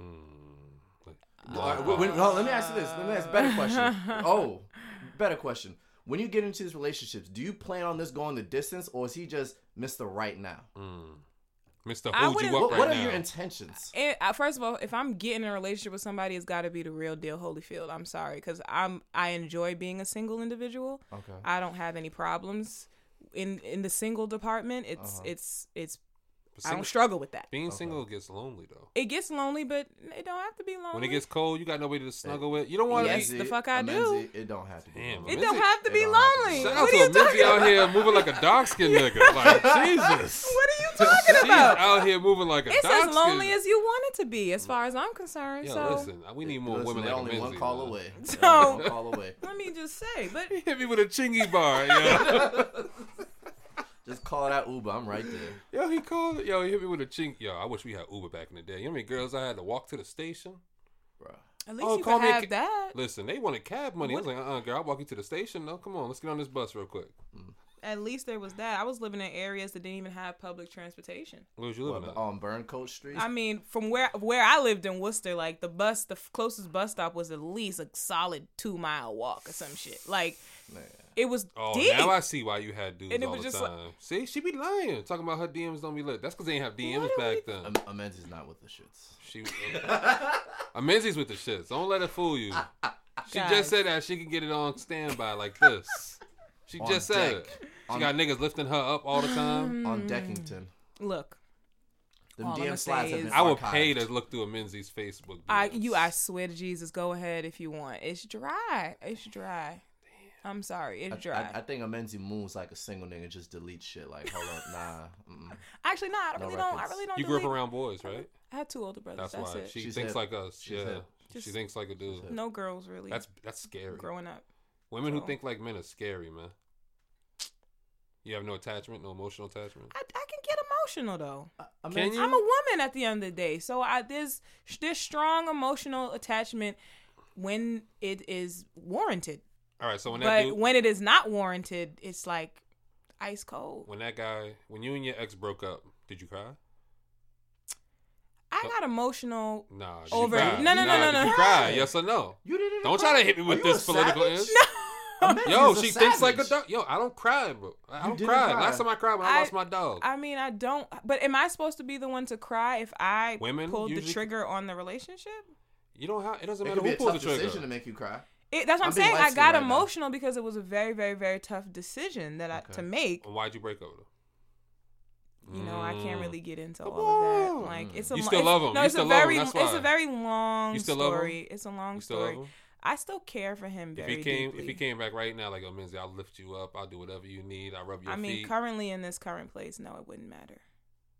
Mm, 0.00 0.16
like, 1.06 1.16
All 1.56 1.74
right, 1.74 1.84
wait, 1.86 1.98
wait, 1.98 2.16
no, 2.16 2.32
let 2.32 2.44
me 2.44 2.50
ask 2.50 2.74
you 2.74 2.80
this. 2.80 2.90
Let 2.98 3.06
me 3.06 3.12
ask 3.14 3.28
a 3.28 3.32
better 3.32 3.54
question. 3.54 3.94
Oh, 4.26 4.62
better 5.16 5.36
question. 5.36 5.76
When 6.04 6.20
you 6.20 6.28
get 6.28 6.42
into 6.44 6.62
these 6.62 6.74
relationships, 6.74 7.28
do 7.28 7.42
you 7.42 7.52
plan 7.52 7.84
on 7.84 7.98
this 7.98 8.10
going 8.10 8.34
the 8.34 8.42
distance, 8.42 8.88
or 8.88 9.06
is 9.06 9.14
he 9.14 9.26
just 9.26 9.56
Mister 9.76 10.06
Right 10.06 10.38
Now? 10.38 10.60
mm. 10.76 11.14
Mr. 11.86 12.10
I 12.12 12.24
Hold 12.24 12.34
wouldn't- 12.36 12.52
you 12.52 12.56
up 12.58 12.62
What, 12.62 12.70
right 12.72 12.78
what 12.80 12.88
are 12.88 12.94
now. 12.94 13.02
your 13.02 13.12
intentions? 13.12 13.90
It, 13.94 14.16
uh, 14.20 14.32
first 14.32 14.58
of 14.58 14.62
all, 14.62 14.76
if 14.82 14.92
I'm 14.92 15.14
getting 15.14 15.42
in 15.42 15.48
a 15.48 15.52
relationship 15.52 15.92
with 15.92 16.02
somebody, 16.02 16.36
it's 16.36 16.44
got 16.44 16.62
to 16.62 16.70
be 16.70 16.82
the 16.82 16.90
real 16.90 17.16
deal, 17.16 17.38
Holyfield. 17.38 17.88
I'm 17.90 18.04
sorry, 18.04 18.36
because 18.36 18.60
I'm 18.68 19.02
I 19.14 19.30
enjoy 19.30 19.74
being 19.74 20.00
a 20.00 20.04
single 20.04 20.42
individual. 20.42 21.00
Okay. 21.12 21.32
I 21.44 21.60
don't 21.60 21.74
have 21.76 21.96
any 21.96 22.10
problems 22.10 22.88
in 23.32 23.58
in 23.60 23.82
the 23.82 23.90
single 23.90 24.26
department. 24.26 24.86
It's 24.88 25.14
Uh-huh. 25.18 25.22
it's 25.30 25.68
it's 25.74 25.98
But 26.62 26.72
I 26.72 26.74
don't 26.74 26.84
struggle 26.86 27.18
with 27.18 27.32
that. 27.32 27.50
being 27.50 27.68
Okay. 27.68 27.76
single 27.76 28.04
gets 28.04 28.28
lonely 28.30 28.66
though. 28.70 28.88
It 28.94 29.06
gets 29.06 29.30
lonely, 29.30 29.64
but 29.64 29.86
it 30.16 30.24
don't 30.24 30.40
have 30.40 30.56
to 30.56 30.64
be 30.64 30.76
lonely. 30.76 30.94
When 30.94 31.04
it 31.04 31.08
gets 31.08 31.26
cold, 31.26 31.60
you 31.60 31.64
got 31.66 31.80
nobody 31.80 32.04
to 32.04 32.12
snuggle 32.12 32.50
with. 32.50 32.68
You 32.70 32.78
don't 32.78 32.88
want 32.90 33.06
to 33.06 33.12
Yes, 33.16 33.30
be. 33.30 33.38
the 33.38 33.44
fuck 33.44 33.68
I 33.68 33.82
do. 33.82 34.28
It 34.32 34.48
don't 34.48 34.66
have 34.66 34.84
to 34.84 34.90
be. 34.90 35.00
Damn, 35.00 35.20
lonely. 35.22 35.32
it 35.34 35.40
don't 35.40 35.56
have 35.56 35.82
to 35.84 35.90
be 35.90 36.00
don't 36.02 36.14
have 36.14 36.34
to 36.34 36.48
be. 36.48 36.50
lonely. 36.50 36.62
Shout 36.62 36.74
What 36.74 36.76
out 36.76 36.82
are 36.82 36.90
to 36.90 36.96
you 36.96 37.04
a 37.04 37.08
Mizzy 37.08 37.12
talking 37.24 37.42
out 37.42 37.66
here 37.66 37.88
moving 37.88 38.14
like 38.14 38.26
a 38.26 38.40
dark 38.40 38.66
skinned 38.66 38.94
nigga. 38.96 39.34
Like 39.34 39.62
Jesus. 39.86 40.44
What 40.52 40.68
are 40.68 40.82
you 40.82 40.88
talking 40.96 41.34
She's 41.34 41.44
about? 41.44 41.78
out 41.78 42.06
here 42.06 42.18
moving 42.20 42.48
like 42.48 42.66
a 42.66 42.70
It's 42.70 42.84
as 42.84 43.14
lonely 43.14 43.52
as 43.52 43.64
you 43.66 43.78
want 43.78 44.04
it 44.08 44.14
to 44.22 44.26
be, 44.26 44.52
as 44.52 44.66
far 44.66 44.84
as 44.86 44.94
I'm 44.94 45.14
concerned. 45.14 45.66
Yo, 45.66 45.74
so 45.74 45.94
listen, 45.94 46.22
we 46.34 46.44
need 46.44 46.58
more 46.62 46.78
Listen, 46.78 46.86
women 46.88 47.04
they're 47.04 47.12
like 47.14 47.20
only 47.22 47.34
Amenzi, 47.36 47.40
one 47.50 47.54
call 47.58 47.80
away. 47.82 48.12
They're 48.22 48.40
So- 48.40 48.76
one 48.78 48.88
call 48.88 49.14
away. 49.14 49.34
let 49.42 49.56
me 49.56 49.72
just 49.72 49.96
say, 49.98 50.28
but 50.32 50.48
Hit 50.50 50.78
me 50.78 50.86
with 50.86 50.98
a 50.98 51.04
chingy 51.06 51.50
bar, 51.50 51.86
yo. 51.86 52.88
Just 54.08 54.24
call 54.24 54.48
that 54.48 54.68
Uber. 54.68 54.90
I'm 54.90 55.06
right 55.06 55.24
there. 55.24 55.50
yo, 55.82 55.88
he 55.88 56.00
called. 56.00 56.38
It. 56.40 56.46
Yo, 56.46 56.62
he 56.62 56.70
hit 56.70 56.80
me 56.80 56.88
with 56.88 57.00
a 57.02 57.06
chink. 57.06 57.36
Yo, 57.38 57.52
I 57.52 57.66
wish 57.66 57.84
we 57.84 57.92
had 57.92 58.04
Uber 58.10 58.28
back 58.30 58.48
in 58.50 58.56
the 58.56 58.62
day. 58.62 58.78
You 58.78 58.84
know 58.84 58.90
how 58.90 58.94
many 58.94 59.04
girls 59.04 59.34
I 59.34 59.46
had 59.46 59.56
to 59.56 59.62
walk 59.62 59.88
to 59.88 59.96
the 59.96 60.04
station? 60.04 60.54
Bruh. 61.22 61.34
at 61.66 61.76
least 61.76 61.86
Oh, 61.88 61.98
you 61.98 62.04
call 62.04 62.18
can 62.18 62.22
me 62.26 62.30
a 62.30 62.32
have 62.34 62.42
ca- 62.44 62.48
that. 62.50 62.90
Listen, 62.94 63.26
they 63.26 63.38
wanted 63.38 63.64
cab 63.64 63.94
money. 63.94 64.14
I 64.14 64.16
was 64.16 64.26
like, 64.26 64.36
uh, 64.36 64.40
uh 64.56 64.60
girl, 64.60 64.76
I'll 64.78 64.84
walk 64.84 64.98
you 65.00 65.04
to 65.06 65.14
the 65.14 65.22
station. 65.22 65.64
No, 65.66 65.76
come 65.76 65.96
on, 65.96 66.08
let's 66.08 66.20
get 66.20 66.30
on 66.30 66.38
this 66.38 66.48
bus 66.48 66.74
real 66.74 66.86
quick. 66.86 67.08
At 67.80 68.00
least 68.00 68.26
there 68.26 68.40
was 68.40 68.54
that. 68.54 68.80
I 68.80 68.82
was 68.82 69.00
living 69.00 69.20
in 69.20 69.30
areas 69.30 69.70
that 69.70 69.84
didn't 69.84 69.98
even 69.98 70.10
have 70.10 70.40
public 70.40 70.68
transportation. 70.68 71.40
Where 71.54 71.68
was 71.68 71.78
you 71.78 71.84
living 71.84 72.02
What, 72.02 72.10
at? 72.10 72.16
on 72.16 72.40
Burncoat 72.40 72.88
Street? 72.88 73.16
I 73.16 73.28
mean, 73.28 73.60
from 73.68 73.88
where 73.90 74.10
where 74.18 74.42
I 74.42 74.60
lived 74.60 74.84
in 74.84 74.98
Worcester, 74.98 75.36
like 75.36 75.60
the 75.60 75.68
bus, 75.68 76.04
the 76.04 76.14
f- 76.16 76.28
closest 76.32 76.72
bus 76.72 76.90
stop 76.90 77.14
was 77.14 77.30
at 77.30 77.40
least 77.40 77.78
a 77.78 77.88
solid 77.92 78.48
two 78.56 78.76
mile 78.76 79.14
walk 79.14 79.48
or 79.48 79.52
some 79.52 79.76
shit. 79.76 80.00
Like 80.08 80.36
Man. 80.74 80.82
It 81.18 81.28
was 81.28 81.46
Oh, 81.56 81.74
deep. 81.74 81.92
now 81.96 82.10
I 82.10 82.20
see 82.20 82.42
why 82.42 82.58
you 82.58 82.72
had 82.72 82.96
dudes 82.98 83.12
And 83.14 83.22
it 83.22 83.26
all 83.26 83.32
was 83.36 83.42
the 83.44 83.50
just 83.50 83.62
like- 83.62 83.72
see, 83.98 84.24
she 84.26 84.40
be 84.40 84.52
lying, 84.52 85.02
talking 85.04 85.24
about 85.24 85.38
her 85.38 85.48
DMs 85.48 85.80
don't 85.82 85.94
be 85.94 86.02
lit. 86.02 86.22
That's 86.22 86.34
because 86.34 86.46
they 86.46 86.52
didn't 86.58 86.64
have 86.64 86.76
DMs 86.76 87.08
back 87.16 87.36
we- 87.46 87.52
then. 87.52 87.66
Am- 87.66 87.72
Amenzi's 87.86 88.26
not 88.28 88.46
with 88.48 88.60
the 88.60 88.66
shits. 88.68 89.08
She, 89.28 89.42
Amenzi's 90.74 91.16
with 91.16 91.28
the 91.28 91.34
shits. 91.34 91.68
Don't 91.68 91.88
let 91.88 92.02
it 92.02 92.10
fool 92.10 92.38
you. 92.38 92.52
She 93.32 93.40
Guys. 93.40 93.50
just 93.50 93.70
said 93.70 93.84
that 93.86 94.04
she 94.04 94.16
can 94.16 94.30
get 94.30 94.44
it 94.44 94.50
on 94.52 94.78
standby 94.78 95.32
like 95.32 95.58
this. 95.58 96.18
She 96.66 96.78
On 96.78 96.86
just 96.86 97.08
said 97.08 97.32
it. 97.38 97.48
She 97.60 97.66
On- 97.88 97.98
got 98.00 98.14
niggas 98.14 98.38
lifting 98.38 98.66
her 98.68 98.74
up 98.76 99.02
all 99.04 99.20
the 99.20 99.28
time. 99.34 99.84
Um, 99.84 99.86
on 99.86 100.08
Deckington. 100.08 100.66
Look, 101.00 101.36
Them 102.36 102.46
All 102.46 102.52
I'ma 102.54 102.64
DM 102.74 102.78
slides 102.78 102.84
say 102.84 103.10
have 103.10 103.18
been 103.18 103.26
is- 103.26 103.32
I 103.32 103.42
would 103.42 103.58
pay 103.58 103.92
to 103.94 104.06
look 104.10 104.30
through 104.30 104.44
a 104.44 104.46
Menzies 104.46 104.88
Facebook. 104.96 105.40
I 105.48 105.68
you 105.70 105.96
I 105.96 106.10
swear 106.10 106.46
to 106.46 106.54
Jesus, 106.54 106.90
go 106.92 107.12
ahead 107.12 107.44
if 107.44 107.58
you 107.58 107.72
want. 107.72 107.98
It's 108.02 108.24
dry. 108.24 108.96
It's 109.02 109.24
dry. 109.24 109.82
I'm 110.44 110.62
sorry, 110.62 111.02
it's 111.02 111.16
I, 111.16 111.18
dry. 111.18 111.50
I, 111.54 111.58
I 111.58 111.60
think 111.62 111.82
a 111.82 111.86
Menzi 111.86 112.18
moves 112.18 112.54
like 112.54 112.70
a 112.72 112.76
single 112.76 113.08
nigga 113.08 113.28
just 113.28 113.50
delete 113.50 113.82
shit. 113.82 114.08
Like, 114.08 114.28
hold 114.30 114.44
on, 114.48 114.72
nah. 114.72 115.06
Mm-mm. 115.30 115.56
Actually, 115.84 116.10
no, 116.10 116.18
I 116.18 116.36
No 116.38 116.46
really 116.46 116.56
don't. 116.56 116.78
I 116.80 116.84
really 116.84 117.06
don't. 117.06 117.18
You 117.18 117.24
grew 117.24 117.38
up 117.38 117.44
around 117.44 117.70
boys, 117.70 118.02
right? 118.04 118.28
I 118.52 118.56
had 118.56 118.68
two 118.68 118.84
older 118.84 119.00
brothers. 119.00 119.32
That's, 119.32 119.32
That's, 119.32 119.54
why 119.54 119.60
it. 119.62 119.70
she 119.70 119.80
She's 119.80 119.94
thinks 119.94 120.10
hip. 120.10 120.16
like 120.16 120.32
us. 120.32 120.60
She's 120.60 120.78
yeah, 120.78 120.84
hip. 120.84 121.04
she 121.32 121.38
Just- 121.40 121.52
thinks 121.52 121.76
like 121.76 121.90
a 121.90 121.94
dude. 121.94 122.30
no 122.30 122.48
girls 122.50 122.88
really. 122.88 123.10
That's 123.10 123.28
that's 123.44 123.60
scary. 123.60 123.96
growing 123.96 124.26
up. 124.26 124.42
Women 124.90 125.12
who 125.12 125.26
think 125.26 125.42
like 125.42 125.60
men 125.60 125.76
are 125.76 125.82
scary, 125.82 126.30
man. 126.30 126.48
You 128.24 128.34
have 128.34 128.44
no 128.44 128.54
attachment, 128.54 129.02
no 129.02 129.10
emotional 129.12 129.48
attachment. 129.48 129.90
I, 129.94 130.00
I 130.00 130.24
can 130.28 130.38
get 130.44 130.58
emotional 130.70 131.18
though. 131.18 131.50
I, 131.58 131.64
I 131.84 131.88
Can 131.90 132.04
mean, 132.04 132.12
you? 132.14 132.22
I'm 132.22 132.32
a 132.32 132.36
woman 132.36 132.80
at 132.80 132.92
the 132.92 133.04
end 133.04 133.22
of 133.22 133.30
the 133.30 133.34
day, 133.36 133.58
so 133.58 133.80
I 133.80 134.02
there's 134.02 134.40
there's 134.80 134.98
strong 134.98 135.48
emotional 135.48 136.12
attachment 136.12 136.76
when 137.34 137.82
it 138.00 138.28
is 138.28 138.64
warranted, 138.74 139.40
All 139.80 139.88
right, 139.88 140.00
so 140.00 140.10
when 140.10 140.20
that 140.20 140.26
but 140.26 140.42
dude, 140.50 140.58
when 140.58 140.76
it 140.76 140.84
is 140.86 141.00
not 141.00 141.30
warranted, 141.30 141.98
it's 142.02 142.26
like 142.26 142.62
ice 143.20 143.44
cold. 143.44 143.84
when 143.86 144.00
that 144.00 144.16
guy, 144.16 144.52
when 144.68 144.82
you 144.82 144.94
and 144.94 145.04
your 145.04 145.14
ex 145.18 145.34
broke 145.34 145.62
up, 145.62 145.84
did 146.08 146.20
you 146.20 146.26
cry? 146.26 146.46
I 148.50 148.62
got 148.72 148.82
emotional. 148.82 149.66
Nah. 149.70 150.04
did 150.04 150.12
Over- 150.12 150.36
You 150.36 150.42
cry? 150.42 150.62
no, 150.62 150.74
no, 150.74 150.84
no, 150.84 150.98
no, 150.98 151.04
did 151.06 151.12
no. 151.12 151.24
You 151.24 151.32
cry? 151.32 151.70
Yes 151.76 151.94
or 151.94 152.02
no? 152.02 152.36
You 152.44 152.56
didn't 152.58 152.82
Don't 152.82 152.98
cry? 152.98 153.10
try 153.12 153.20
to 153.20 153.26
hit 153.26 153.36
me 153.38 153.44
with 153.44 153.62
this 153.62 153.84
political 153.84 154.22
savage? 154.22 154.38
answer. 154.38 154.52
A 155.20 155.34
Menzi's 155.34 155.50
Yo, 155.52 155.72
a 155.72 155.76
she 155.76 155.90
thinks 155.90 156.22
like 156.22 156.38
a 156.38 156.44
dog. 156.44 156.64
Yo, 156.70 156.84
I 156.86 156.96
don't 156.96 157.14
cry, 157.14 157.52
bro. 157.52 157.74
I 157.88 158.06
don't 158.06 158.16
cry. 158.18 158.52
cry. 158.52 158.60
Last 158.60 158.78
time 158.78 158.86
I 158.86 158.94
cried 158.94 159.16
when 159.16 159.26
I, 159.26 159.30
I- 159.36 159.38
lost 159.40 159.52
my 159.52 159.64
dog. 159.64 159.98
I 160.02 160.16
mean, 160.16 160.38
I 160.38 160.50
don't. 160.50 160.86
But 161.04 161.20
am 161.24 161.34
I 161.34 161.48
supposed 161.48 161.76
to 161.78 161.82
be 161.84 161.98
the 161.98 162.08
one 162.08 162.24
to 162.26 162.36
cry 162.36 162.76
if 162.78 162.92
I 163.00 163.36
Women 163.40 163.68
pulled 163.68 163.90
the 163.90 164.00
trigger 164.00 164.46
on 164.46 164.68
the 164.68 164.76
relationship? 164.76 165.32
you 165.96 166.06
don't 166.06 166.22
have. 166.22 166.40
It 166.40 166.46
doesn't 166.46 166.64
It 166.64 166.70
matter 166.70 166.88
who 166.88 166.94
pulls 166.94 167.14
the 167.14 167.18
trigger. 167.18 167.42
decision 167.42 167.62
to 167.62 167.66
make 167.68 167.84
you 167.84 167.94
cry. 167.94 168.20
It, 168.50 168.66
that's 168.66 168.80
what 168.80 168.86
I'm, 168.86 168.92
I'm 168.92 168.92
saying. 168.92 169.16
I 169.16 169.32
got 169.34 169.52
right 169.54 169.60
now. 169.60 169.66
emotional 169.66 170.10
because 170.10 170.36
it 170.36 170.42
was 170.42 170.56
a 170.56 170.62
very, 170.62 170.92
very, 170.94 171.14
very 171.14 171.38
tough 171.38 171.64
decision 171.70 172.38
that 172.38 172.50
I 172.50 172.60
to 172.72 172.82
make. 172.82 173.26
And 173.26 173.34
why'd 173.34 173.52
you 173.54 173.60
break 173.60 173.82
up 173.82 173.88
with 173.90 173.98
her? 173.98 174.04
You 175.58 175.62
know, 175.64 175.80
I 175.80 175.94
can't 175.94 176.20
really 176.20 176.40
get 176.40 176.58
into 176.58 176.82
Come 176.82 176.92
all 176.92 177.58
of 177.58 177.62
that. 177.62 177.66
Like, 177.68 177.88
it's 177.96 178.10
a 178.10 178.16
You 178.16 178.22
still 178.22 178.40
it's- 178.40 178.44
love 178.44 178.62
him. 178.62 178.74
No, 178.74 178.80
You 178.80 178.86
it's 178.86 178.94
a 178.94 178.98
love 178.98 179.10
him. 179.10 179.18
very, 179.18 179.38
it's 179.38 179.54
a 179.74 179.80
very 179.80 180.06
long 180.06 180.74
You 180.74 180.80
still 180.80 180.96
love 180.96 181.12
him? 181.12 181.18
story. 181.18 181.48
It's 181.50 181.64
a 181.64 181.70
long 181.70 181.94
love 181.96 182.04
story. 182.04 182.34
him? 182.36 182.46
I 182.82 182.96
still 182.96 183.20
care 183.20 183.56
for 183.56 183.66
him 183.68 183.90
If 183.92 183.96
very 183.96 184.16
he 184.16 184.22
came, 184.22 184.50
deeply. 184.50 184.60
if 184.62 184.68
he 184.68 184.74
came 184.74 184.98
back 184.98 185.12
right 185.14 185.34
now, 185.34 185.50
like, 185.50 185.62
oh, 185.66 185.72
Minzy, 185.72 185.96
I'll 185.96 186.12
lift 186.12 186.38
you 186.38 186.54
up. 186.54 186.76
I'll 186.76 186.86
do 186.86 186.98
whatever 186.98 187.26
you 187.26 187.42
need. 187.42 187.74
I'll 187.74 187.84
rub 187.84 188.02
your 188.02 188.12
I 188.12 188.16
mean, 188.16 188.36
feet. 188.38 188.48
currently 188.48 188.90
in 188.90 189.00
this 189.02 189.18
current 189.18 189.50
place, 189.52 189.78
no, 189.80 189.96
it 189.96 190.06
wouldn't 190.06 190.28
matter. 190.28 190.60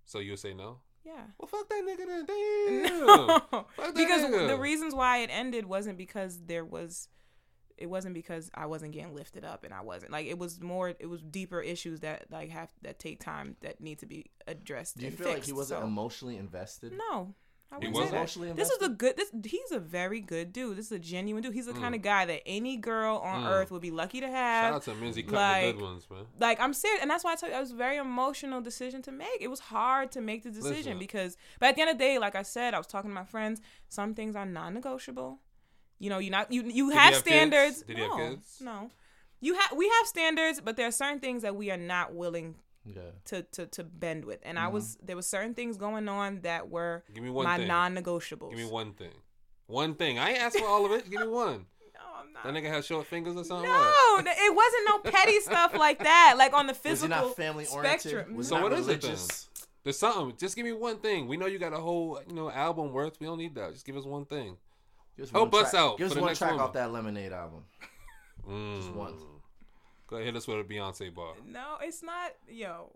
so 0.04 0.18
you 0.18 0.32
would 0.32 0.38
say 0.38 0.52
no? 0.54 0.78
Yeah. 1.04 1.24
Well, 1.38 1.48
fuck 1.48 1.68
that 1.70 1.82
nigga 1.88 2.06
then. 2.06 2.26
Damn. 2.86 3.06
No, 3.06 3.26
that 3.78 3.94
because 3.94 4.22
nigga. 4.24 4.46
the 4.48 4.56
reasons 4.58 4.94
why 4.94 5.18
it 5.18 5.30
ended 5.32 5.64
wasn't 5.64 5.96
because 5.96 6.38
there 6.46 6.64
was, 6.66 7.08
it 7.78 7.86
wasn't 7.86 8.14
because 8.14 8.50
I 8.54 8.66
wasn't 8.66 8.92
getting 8.92 9.14
lifted 9.14 9.44
up 9.44 9.64
and 9.64 9.72
I 9.72 9.80
wasn't 9.82 10.12
like 10.12 10.26
it 10.26 10.38
was 10.38 10.60
more 10.60 10.94
it 10.98 11.06
was 11.08 11.22
deeper 11.22 11.60
issues 11.60 12.00
that 12.00 12.26
like 12.30 12.50
have 12.50 12.70
that 12.82 12.98
take 12.98 13.20
time 13.20 13.56
that 13.60 13.80
need 13.80 13.98
to 14.00 14.06
be 14.06 14.26
addressed. 14.46 14.96
Do 14.96 15.02
you 15.02 15.08
and 15.08 15.16
feel 15.18 15.26
like 15.28 15.36
fixed, 15.36 15.48
he 15.48 15.52
wasn't 15.54 15.80
so- 15.80 15.86
emotionally 15.86 16.36
invested? 16.36 16.92
No, 17.10 17.34
I 17.70 17.74
He 17.80 17.88
wouldn't 17.88 18.12
wasn't? 18.12 18.30
say 18.30 18.46
that. 18.46 18.56
This 18.56 18.70
is 18.70 18.80
a 18.82 18.88
good. 18.88 19.16
This 19.18 19.30
he's 19.44 19.72
a 19.72 19.78
very 19.78 20.20
good 20.20 20.54
dude. 20.54 20.78
This 20.78 20.86
is 20.86 20.92
a 20.92 20.98
genuine 20.98 21.42
dude. 21.42 21.52
He's 21.52 21.66
the 21.66 21.74
kind 21.74 21.92
Mm. 21.94 21.98
of 21.98 22.02
guy 22.02 22.24
that 22.24 22.40
any 22.46 22.78
girl 22.78 23.18
on 23.18 23.42
Mm. 23.44 23.50
earth 23.50 23.70
would 23.70 23.82
be 23.82 23.90
lucky 23.90 24.20
to 24.20 24.26
have. 24.28 24.64
Shout 24.64 24.74
out 24.74 24.82
to 24.84 24.90
Minzy 24.92 25.30
like- 25.30 25.66
the 25.66 25.72
good 25.74 25.82
ones, 25.82 26.06
man. 26.10 26.24
like 26.40 26.58
I'm 26.60 26.72
serious, 26.72 27.02
and 27.02 27.10
that's 27.10 27.24
why 27.24 27.32
I 27.32 27.36
tell 27.36 27.50
you, 27.50 27.56
it 27.56 27.60
was 27.60 27.72
a 27.72 27.76
very 27.76 27.98
emotional 27.98 28.62
decision 28.62 29.02
to 29.02 29.12
make. 29.12 29.38
It 29.40 29.48
was 29.48 29.60
hard 29.60 30.10
to 30.12 30.22
make 30.22 30.44
the 30.44 30.50
decision 30.50 30.94
Listen. 30.94 30.98
because, 30.98 31.36
but 31.60 31.66
at 31.68 31.74
the 31.74 31.82
end 31.82 31.90
of 31.90 31.98
the 31.98 32.04
day, 32.04 32.18
like 32.18 32.34
I 32.34 32.42
said, 32.42 32.72
I 32.72 32.78
was 32.78 32.86
talking 32.86 33.10
to 33.10 33.14
my 33.14 33.24
friends. 33.26 33.60
Some 33.90 34.14
things 34.14 34.34
are 34.34 34.46
non-negotiable. 34.46 35.38
You 35.98 36.10
know, 36.10 36.18
you 36.18 36.30
not 36.30 36.50
you 36.52 36.62
you 36.64 36.90
he 36.90 36.94
have 36.96 37.14
have 37.14 37.24
kids? 37.24 37.26
standards. 37.26 37.82
Did 37.82 37.96
he 37.96 38.02
have 38.02 38.10
no, 38.12 38.16
kids? 38.16 38.58
no. 38.60 38.90
You 39.40 39.54
have 39.54 39.72
we 39.76 39.88
have 39.88 40.06
standards, 40.06 40.60
but 40.60 40.76
there 40.76 40.86
are 40.86 40.92
certain 40.92 41.20
things 41.20 41.42
that 41.42 41.54
we 41.56 41.70
are 41.70 41.76
not 41.76 42.14
willing 42.14 42.54
Yeah. 42.84 43.02
to 43.26 43.42
to 43.42 43.66
to 43.66 43.84
bend 43.84 44.24
with. 44.24 44.40
And 44.42 44.58
I 44.58 44.64
mm-hmm. 44.64 44.74
was 44.74 44.96
there 45.02 45.16
was 45.16 45.26
certain 45.28 45.54
things 45.54 45.76
going 45.76 46.08
on 46.08 46.40
that 46.42 46.68
were 46.68 47.04
Give 47.14 47.22
me 47.24 47.30
one 47.30 47.44
my 47.44 47.56
non-negotiables. 47.58 48.50
Give 48.50 48.58
me 48.58 48.64
one 48.70 48.92
thing. 48.94 49.12
One 49.66 49.94
thing. 49.94 50.18
I 50.18 50.30
ain't 50.30 50.40
asked 50.40 50.58
for 50.58 50.66
all 50.66 50.86
of 50.86 50.92
it. 50.92 51.10
Give 51.10 51.20
me 51.20 51.26
one. 51.28 51.66
No, 51.94 52.04
I'm 52.20 52.32
not. 52.32 52.44
That 52.44 52.54
nigga 52.54 52.70
has 52.72 52.86
short 52.86 53.06
fingers 53.06 53.36
or 53.36 53.42
something. 53.44 53.68
No, 53.68 53.76
What? 53.76 54.24
it 54.28 54.54
wasn't 54.54 54.84
no 54.86 54.98
petty 55.10 55.40
stuff 55.50 55.74
like 55.74 55.98
that. 56.04 56.34
Like 56.38 56.52
on 56.54 56.66
the 56.68 56.72
Was 56.72 56.82
he 56.82 56.88
physical 56.90 57.26
not 57.28 57.36
family 57.36 57.66
oriented? 57.72 58.00
spectrum. 58.00 58.36
Was 58.36 58.48
So 58.48 58.54
not 58.54 58.62
what 58.62 58.72
is 58.72 58.86
it 58.86 59.02
religious? 59.02 59.48
There's 59.82 59.98
something. 59.98 60.36
Just 60.38 60.54
give 60.54 60.64
me 60.64 60.72
one 60.72 60.98
thing. 60.98 61.26
We 61.26 61.36
know 61.36 61.46
you 61.46 61.58
got 61.58 61.72
a 61.72 61.78
whole, 61.78 62.20
you 62.28 62.34
know, 62.34 62.50
album 62.50 62.92
worth. 62.92 63.18
We 63.20 63.26
don't 63.26 63.38
need 63.38 63.54
that. 63.56 63.72
Just 63.72 63.84
give 63.84 63.96
us 63.96 64.04
one 64.04 64.26
thing. 64.26 64.56
Give 65.18 65.24
us 65.26 65.30
Help 65.32 65.52
us 65.54 65.70
track- 65.72 65.82
out 65.82 65.98
Give 65.98 66.10
us 66.12 66.16
one 66.16 66.34
track 66.36 66.50
woman. 66.52 66.64
off 66.66 66.72
that 66.74 66.92
Lemonade 66.92 67.32
album. 67.32 67.64
Mm. 68.48 68.94
one. 68.94 69.14
Go 70.06 70.16
ahead, 70.16 70.26
hit 70.26 70.36
us 70.36 70.46
with 70.46 70.58
a 70.60 70.64
Beyonce 70.64 71.12
bar. 71.14 71.34
No, 71.44 71.76
it's 71.82 72.02
not. 72.02 72.32
Yo, 72.48 72.90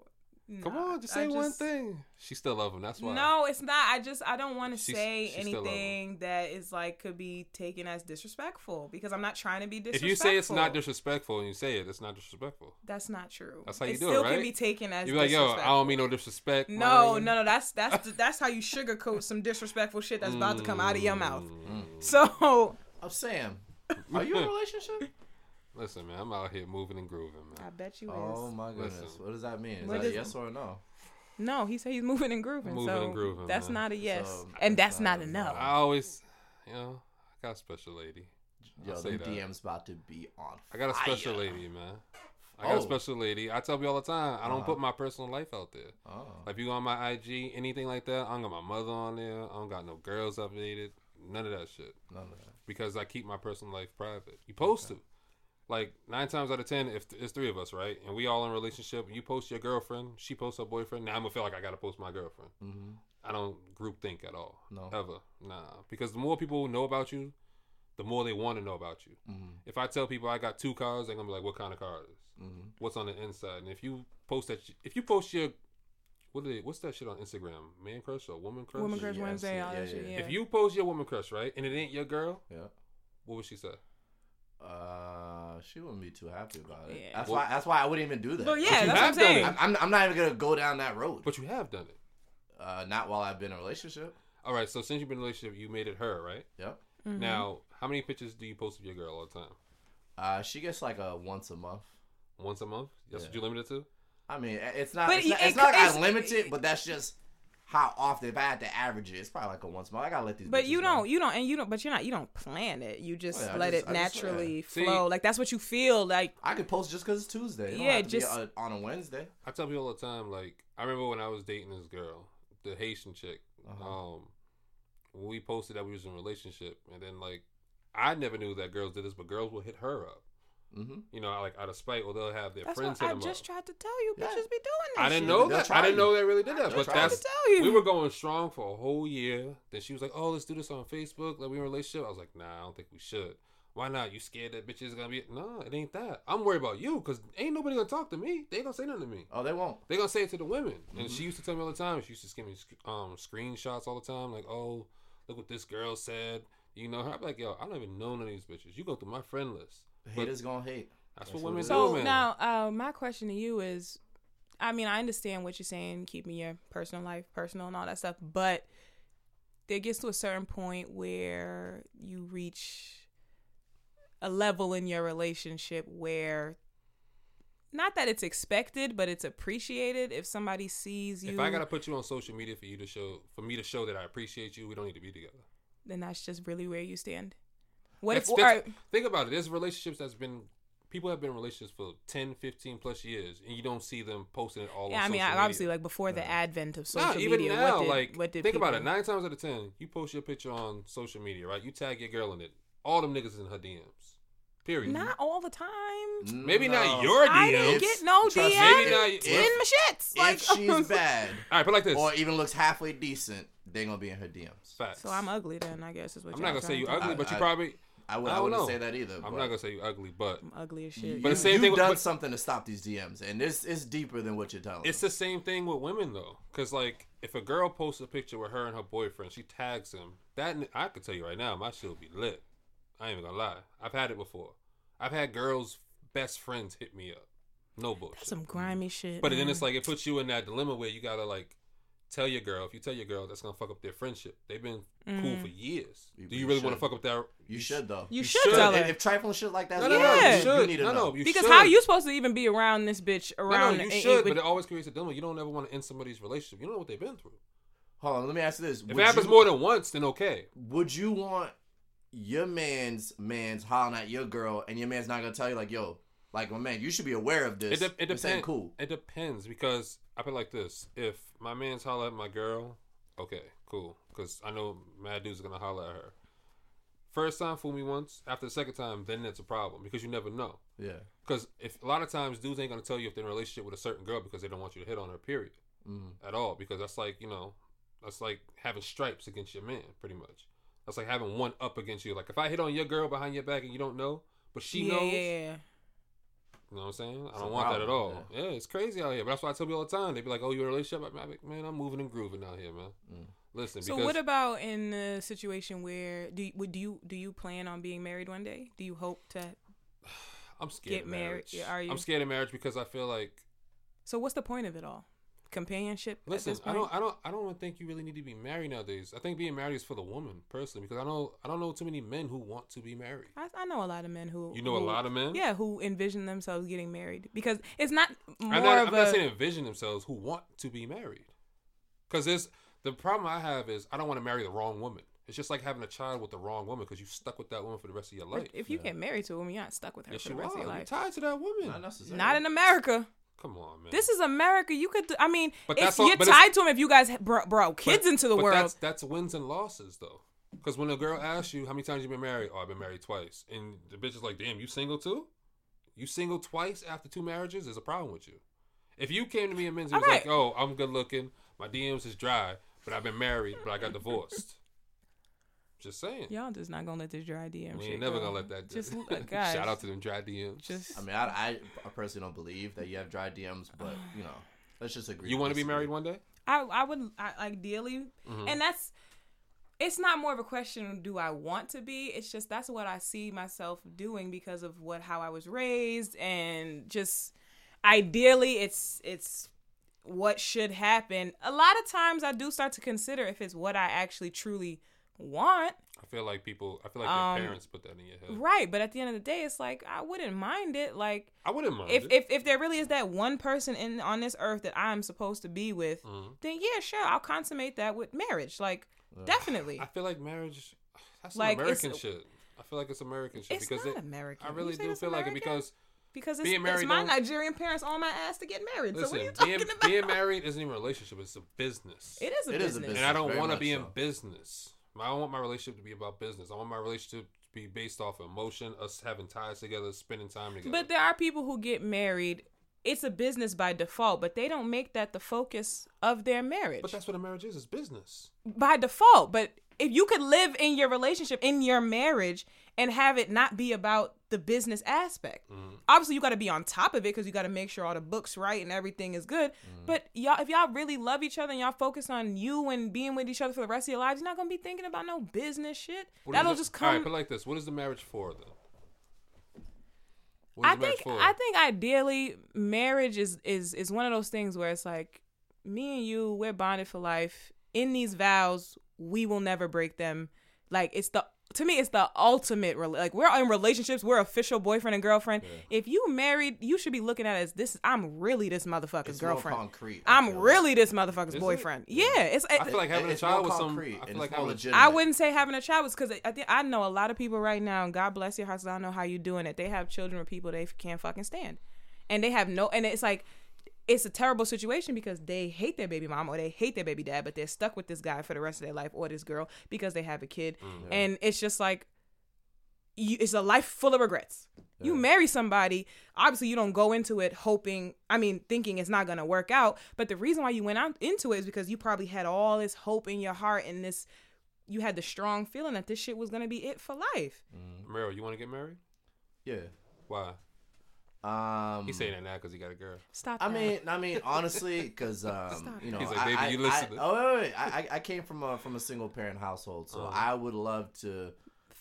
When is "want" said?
4.56-4.74, 68.32-68.58, 246.60-246.76, 255.48-255.68, 261.12-261.50, 284.60-284.76, 297.52-297.70, 322.38-322.70, 330.14-330.42, 334.08-334.18, 375.36-375.50, 381.30-381.68, 395.18-395.74, 423.36-423.50, 425.20-425.32, 426.54-426.68, 518.24-518.32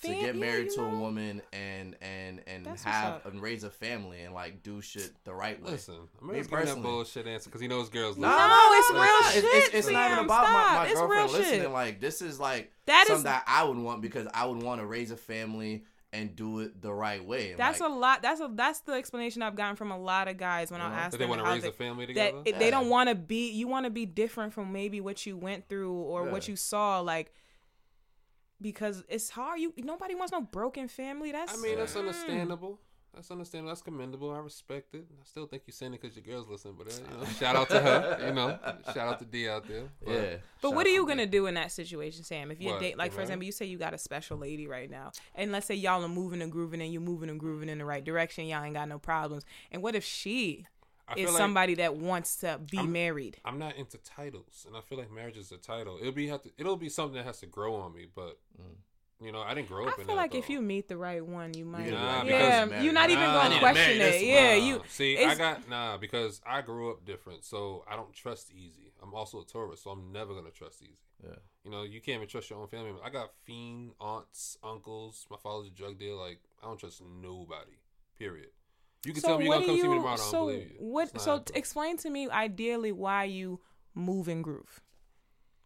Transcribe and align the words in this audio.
to 0.04 0.08
get 0.08 0.36
married 0.36 0.66
you 0.72 0.76
to 0.78 0.82
a 0.86 0.92
know. 0.92 0.98
woman 1.00 1.44
and 1.54 1.96
and 2.02 2.42
and 2.48 2.66
That's 2.66 2.84
have 2.84 3.24
and 3.28 3.40
raise 3.40 3.64
a 3.64 3.70
family 3.70 4.22
and 4.22 4.34
like 4.34 4.64
do 4.64 4.82
shit 4.82 5.12
the 5.26 5.34
right 5.34 5.62
way. 5.64 5.72
Listen, 5.72 5.96
Meryl's 6.20 6.32
giving 6.32 6.42
that 6.42 6.50
personally. 6.50 6.82
bullshit 6.82 7.28
answer 7.28 7.50
because 7.50 7.62
he 7.62 7.68
knows 7.68 7.90
girls. 7.90 8.18
No, 8.18 8.28
listen. 8.28 8.42
no, 8.42 8.48
No, 8.48 8.78
it's 8.78 8.92
real. 8.92 9.04
It's, 9.04 9.34
shit, 9.34 9.44
it's, 9.76 9.76
it's 9.76 9.90
not 9.94 10.12
even 10.12 10.26
about 10.26 10.44
my, 10.44 10.50
stop. 10.50 10.74
my 10.76 10.86
It's 10.88 10.94
girlfriend 11.00 11.24
real 11.34 11.42
shit. 11.44 11.52
listening. 11.52 11.74
Like 11.74 12.00
this 12.02 12.22
is 12.24 12.40
like 12.40 12.72
That 12.88 13.02
is- 13.04 13.08
something 13.10 13.24
that 13.26 13.44
I 13.46 13.64
would 13.64 13.78
want 13.78 14.02
because 14.02 14.28
I 14.34 14.46
would 14.46 14.62
want 14.64 14.82
to 14.82 14.88
raise 14.88 15.12
a 15.12 15.18
family 15.18 15.86
and 16.14 16.36
do 16.36 16.60
it 16.60 16.82
the 16.82 16.94
right 16.94 17.24
way. 17.24 17.52
And, 17.52 17.58
That's 17.60 17.80
like, 17.80 17.90
a 17.90 17.94
lot. 17.94 18.22
That's 18.22 18.42
a 18.42 18.50
that's 18.54 18.82
the 18.82 18.94
explanation 18.94 19.42
I've 19.42 19.56
gotten 19.56 19.76
from 19.78 19.92
a 19.92 19.98
lot 19.98 20.28
of 20.28 20.38
guys 20.38 20.70
when 20.72 20.82
I 20.82 20.88
Uh-huh. 20.88 20.96
ask 20.96 21.12
That 21.12 21.18
they 21.20 21.24
them 21.24 21.30
want 21.30 21.42
to 21.42 21.46
how 21.46 21.54
raise 21.54 21.64
they, 21.64 21.70
a 21.70 21.72
family 21.72 22.06
that 22.08 22.10
together. 22.30 22.42
it, 22.46 22.60
they 22.60 22.70
don't 22.70 22.90
want 22.90 23.10
to 23.10 23.16
be. 23.16 23.50
You 23.52 23.68
want 23.68 23.86
to 23.86 23.90
be 23.90 24.06
different 24.06 24.54
from 24.54 24.74
maybe 24.74 25.00
what 25.00 25.26
you 25.26 25.38
went 25.38 25.70
through 25.70 25.94
or 25.94 26.26
what 26.26 26.48
you 26.48 26.56
saw. 26.58 27.00
Like 27.00 27.34
because 28.62 29.04
it's 29.10 29.30
hard. 29.30 29.60
You 29.60 29.74
nobody 29.78 30.14
wants 30.16 30.32
no 30.32 30.42
broken 30.42 30.88
family. 30.88 31.32
That's 31.32 31.58
I 31.58 31.62
mean, 31.62 31.78
that's 31.78 31.94
Mm. 31.96 32.00
understandable. 32.00 32.80
That's 33.14 33.30
understandable. 33.30 33.72
That's 33.72 33.82
commendable. 33.82 34.32
I 34.32 34.40
respect 34.40 34.96
it. 34.96 35.06
I 35.12 35.26
still 35.26 35.46
think 35.46 35.64
you're 35.68 35.74
saying 35.74 35.94
it 35.94 36.02
because 36.02 36.16
your 36.16 36.24
girls 36.24 36.48
listen, 36.48 36.76
but 36.78 36.88
uh, 36.88 36.92
you 37.12 37.18
know, 37.18 37.26
shout 37.40 37.56
out 37.58 37.70
to 37.70 37.80
her. 37.80 38.26
You 38.28 38.34
know, 38.34 38.58
shout 38.86 38.98
out 39.08 39.20
to 39.20 39.26
D 39.26 39.50
out 39.50 39.68
there. 39.68 39.84
But 40.04 40.14
yeah. 40.14 40.36
But 40.62 40.76
what 40.76 40.86
are 40.86 40.92
you 40.92 41.06
gonna 41.06 41.24
them. 41.24 41.32
do 41.32 41.48
in 41.48 41.56
that 41.56 41.74
situation, 41.74 42.24
Sam? 42.24 42.52
If 42.52 42.62
you 42.62 42.70
date, 42.80 42.98
like 42.98 43.08
get 43.08 43.14
for 43.14 43.18
married? 43.18 43.24
example, 43.24 43.46
you 43.46 43.52
say 43.52 43.66
you 43.66 43.78
got 43.78 43.94
a 43.94 43.98
special 43.98 44.38
lady 44.38 44.66
right 44.66 44.90
now, 44.90 45.12
and 45.36 45.52
let's 45.52 45.66
say 45.66 45.76
y'all 45.76 46.04
are 46.04 46.10
moving 46.10 46.42
and 46.42 46.52
grooving, 46.52 46.82
and 46.82 46.94
you're 46.94 47.02
moving 47.02 47.30
and 47.30 47.40
grooving 47.40 47.68
in 47.68 47.80
the 47.80 47.86
right 47.86 48.04
direction, 48.04 48.46
y'all 48.46 48.64
ain't 48.64 48.76
got 48.76 48.88
no 48.88 48.98
problems. 48.98 49.44
And 49.72 49.84
what 49.84 49.94
if 49.94 50.06
she 50.06 50.66
is 51.18 51.28
like 51.30 51.38
somebody 51.38 51.76
that 51.76 51.96
wants 51.98 52.38
to 52.38 52.62
be 52.72 52.78
I'm- 52.78 52.94
married? 52.94 53.38
I'm 53.44 53.60
not 53.60 53.76
into 53.76 53.98
titles, 53.98 54.66
and 54.66 54.78
I 54.78 54.80
feel 54.80 54.98
like 54.98 55.12
marriage 55.12 55.36
is 55.36 55.52
a 55.52 55.58
title. 55.58 55.98
It'll 56.00 56.14
be 56.14 56.28
have 56.28 56.44
to, 56.44 56.52
it'll 56.58 56.78
be 56.78 56.88
something 56.88 57.16
that 57.16 57.26
has 57.26 57.42
to 57.42 57.46
grow 57.46 57.76
on 57.76 57.94
me, 57.94 58.08
but 58.16 58.40
you 59.22 59.32
know, 59.32 59.42
I 59.42 59.54
didn't 59.54 59.68
grow 59.68 59.86
I 59.86 59.90
up 59.90 60.00
in 60.00 60.06
feel 60.06 60.16
that. 60.16 60.22
like 60.22 60.36
if 60.36 60.50
you 60.50 60.62
meet 60.62 60.88
the 60.88 60.98
right 60.98 61.26
one, 61.26 61.54
you 61.54 61.64
might. 61.66 61.86
get 61.86 61.94
Nah, 61.94 62.24
yeah, 62.24 62.66
because- 62.66 62.84
you're 62.84 62.94
not 62.94 63.10
even 63.10 63.24
Nah, 63.24 63.44
gonna 63.44 63.60
question 63.60 63.98
marry 64.00 64.10
it. 64.10 64.12
this 64.14 64.24
Yeah, 64.24 64.58
Nah. 64.58 64.66
you. 64.66 64.84
see. 64.90 65.24
I 65.24 65.36
got 65.36 65.70
nah 65.70 65.98
because 65.98 66.42
I 66.46 66.62
grew 66.62 66.92
up 66.92 67.06
different, 67.06 67.44
so 67.46 67.84
I 67.88 67.96
don't 67.96 68.14
trust 68.14 68.52
easy. 68.52 68.92
I'm 69.02 69.14
also 69.14 69.42
a 69.42 69.46
Taurus, 69.46 69.82
so 69.82 69.92
I'm 69.92 70.12
never 70.12 70.34
gonna 70.34 70.50
trust 70.52 70.82
easy. 70.82 70.98
Yeah. 71.24 71.36
You 71.64 71.70
know, 71.72 71.84
you 71.84 72.02
can't 72.02 72.16
even 72.18 72.28
trust 72.28 72.50
your 72.50 72.60
own 72.60 72.68
family. 72.68 72.86
members. 72.88 73.04
I 73.06 73.10
got 73.12 73.32
fiend 73.44 73.92
aunts, 74.00 74.58
uncles. 74.64 75.28
My 75.30 75.38
father's 75.38 75.68
a 75.68 75.72
drug 75.72 76.00
dealer. 76.00 76.20
Like 76.20 76.40
I 76.64 76.66
don't 76.66 76.80
trust 76.80 77.02
nobody. 77.02 77.78
Period. 78.18 78.50
You 79.06 79.14
can 79.14 79.22
tell 79.24 79.38
me 79.40 79.46
you're 79.46 79.54
gonna 79.56 79.66
come 79.66 79.76
see 79.78 79.82
me 79.84 79.96
tomorrow. 79.96 80.14
I 80.14 80.18
don't 80.18 80.32
so 80.32 80.46
believe 80.48 80.72
you. 80.72 80.78
what? 80.80 81.10
So 81.20 81.38
t- 81.38 81.40
happening. 81.42 81.58
explain 81.60 81.98
to 81.98 82.10
me 82.10 82.30
ideally 82.30 82.92
why 82.92 83.24
you 83.26 83.60
move 83.96 84.28
and 84.28 84.44
groove. 84.44 84.82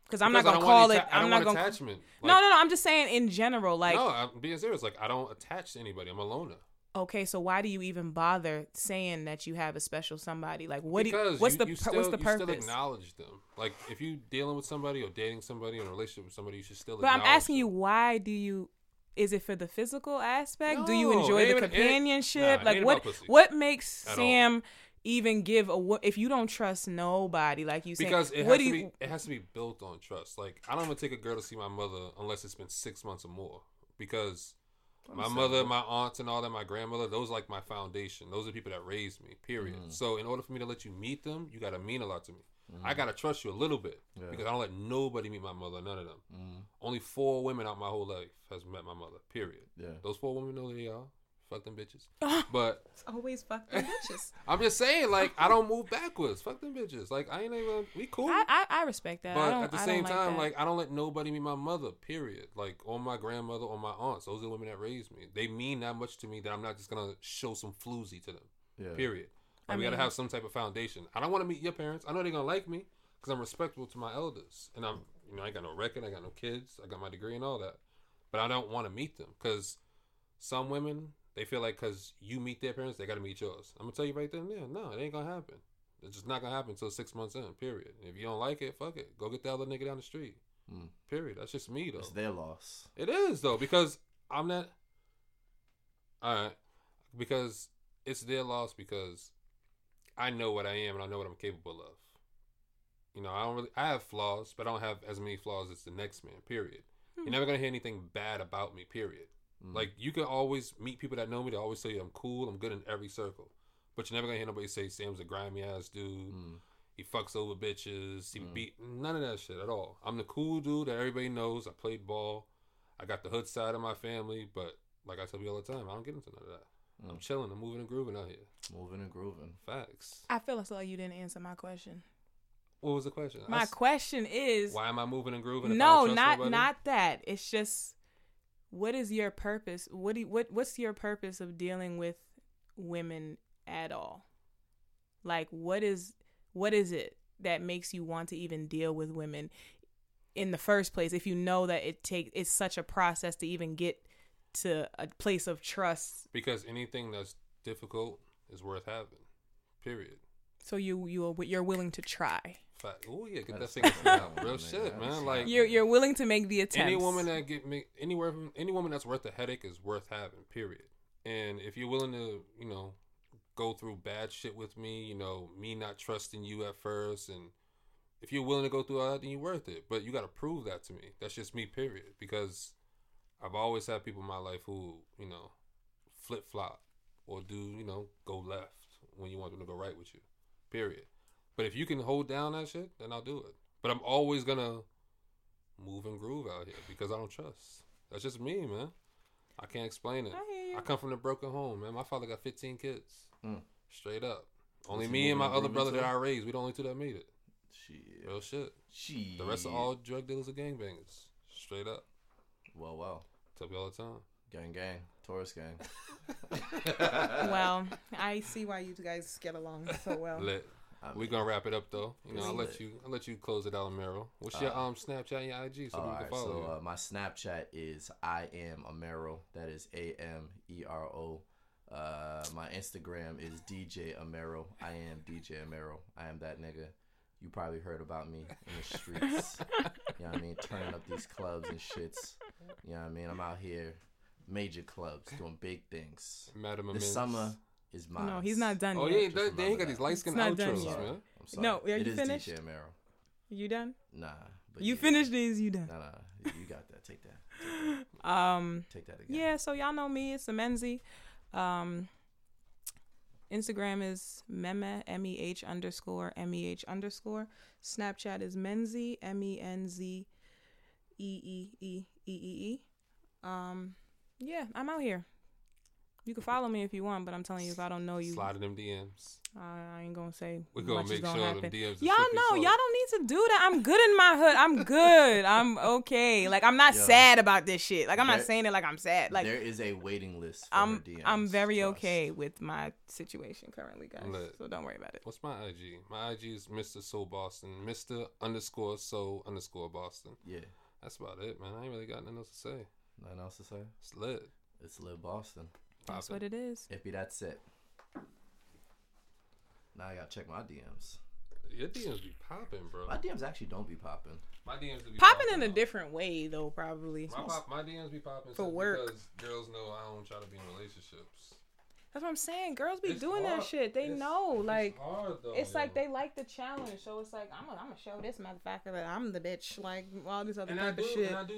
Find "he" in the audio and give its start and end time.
116.96-117.04, 118.34-118.40, 205.06-205.12, 249.20-249.26, 249.72-249.78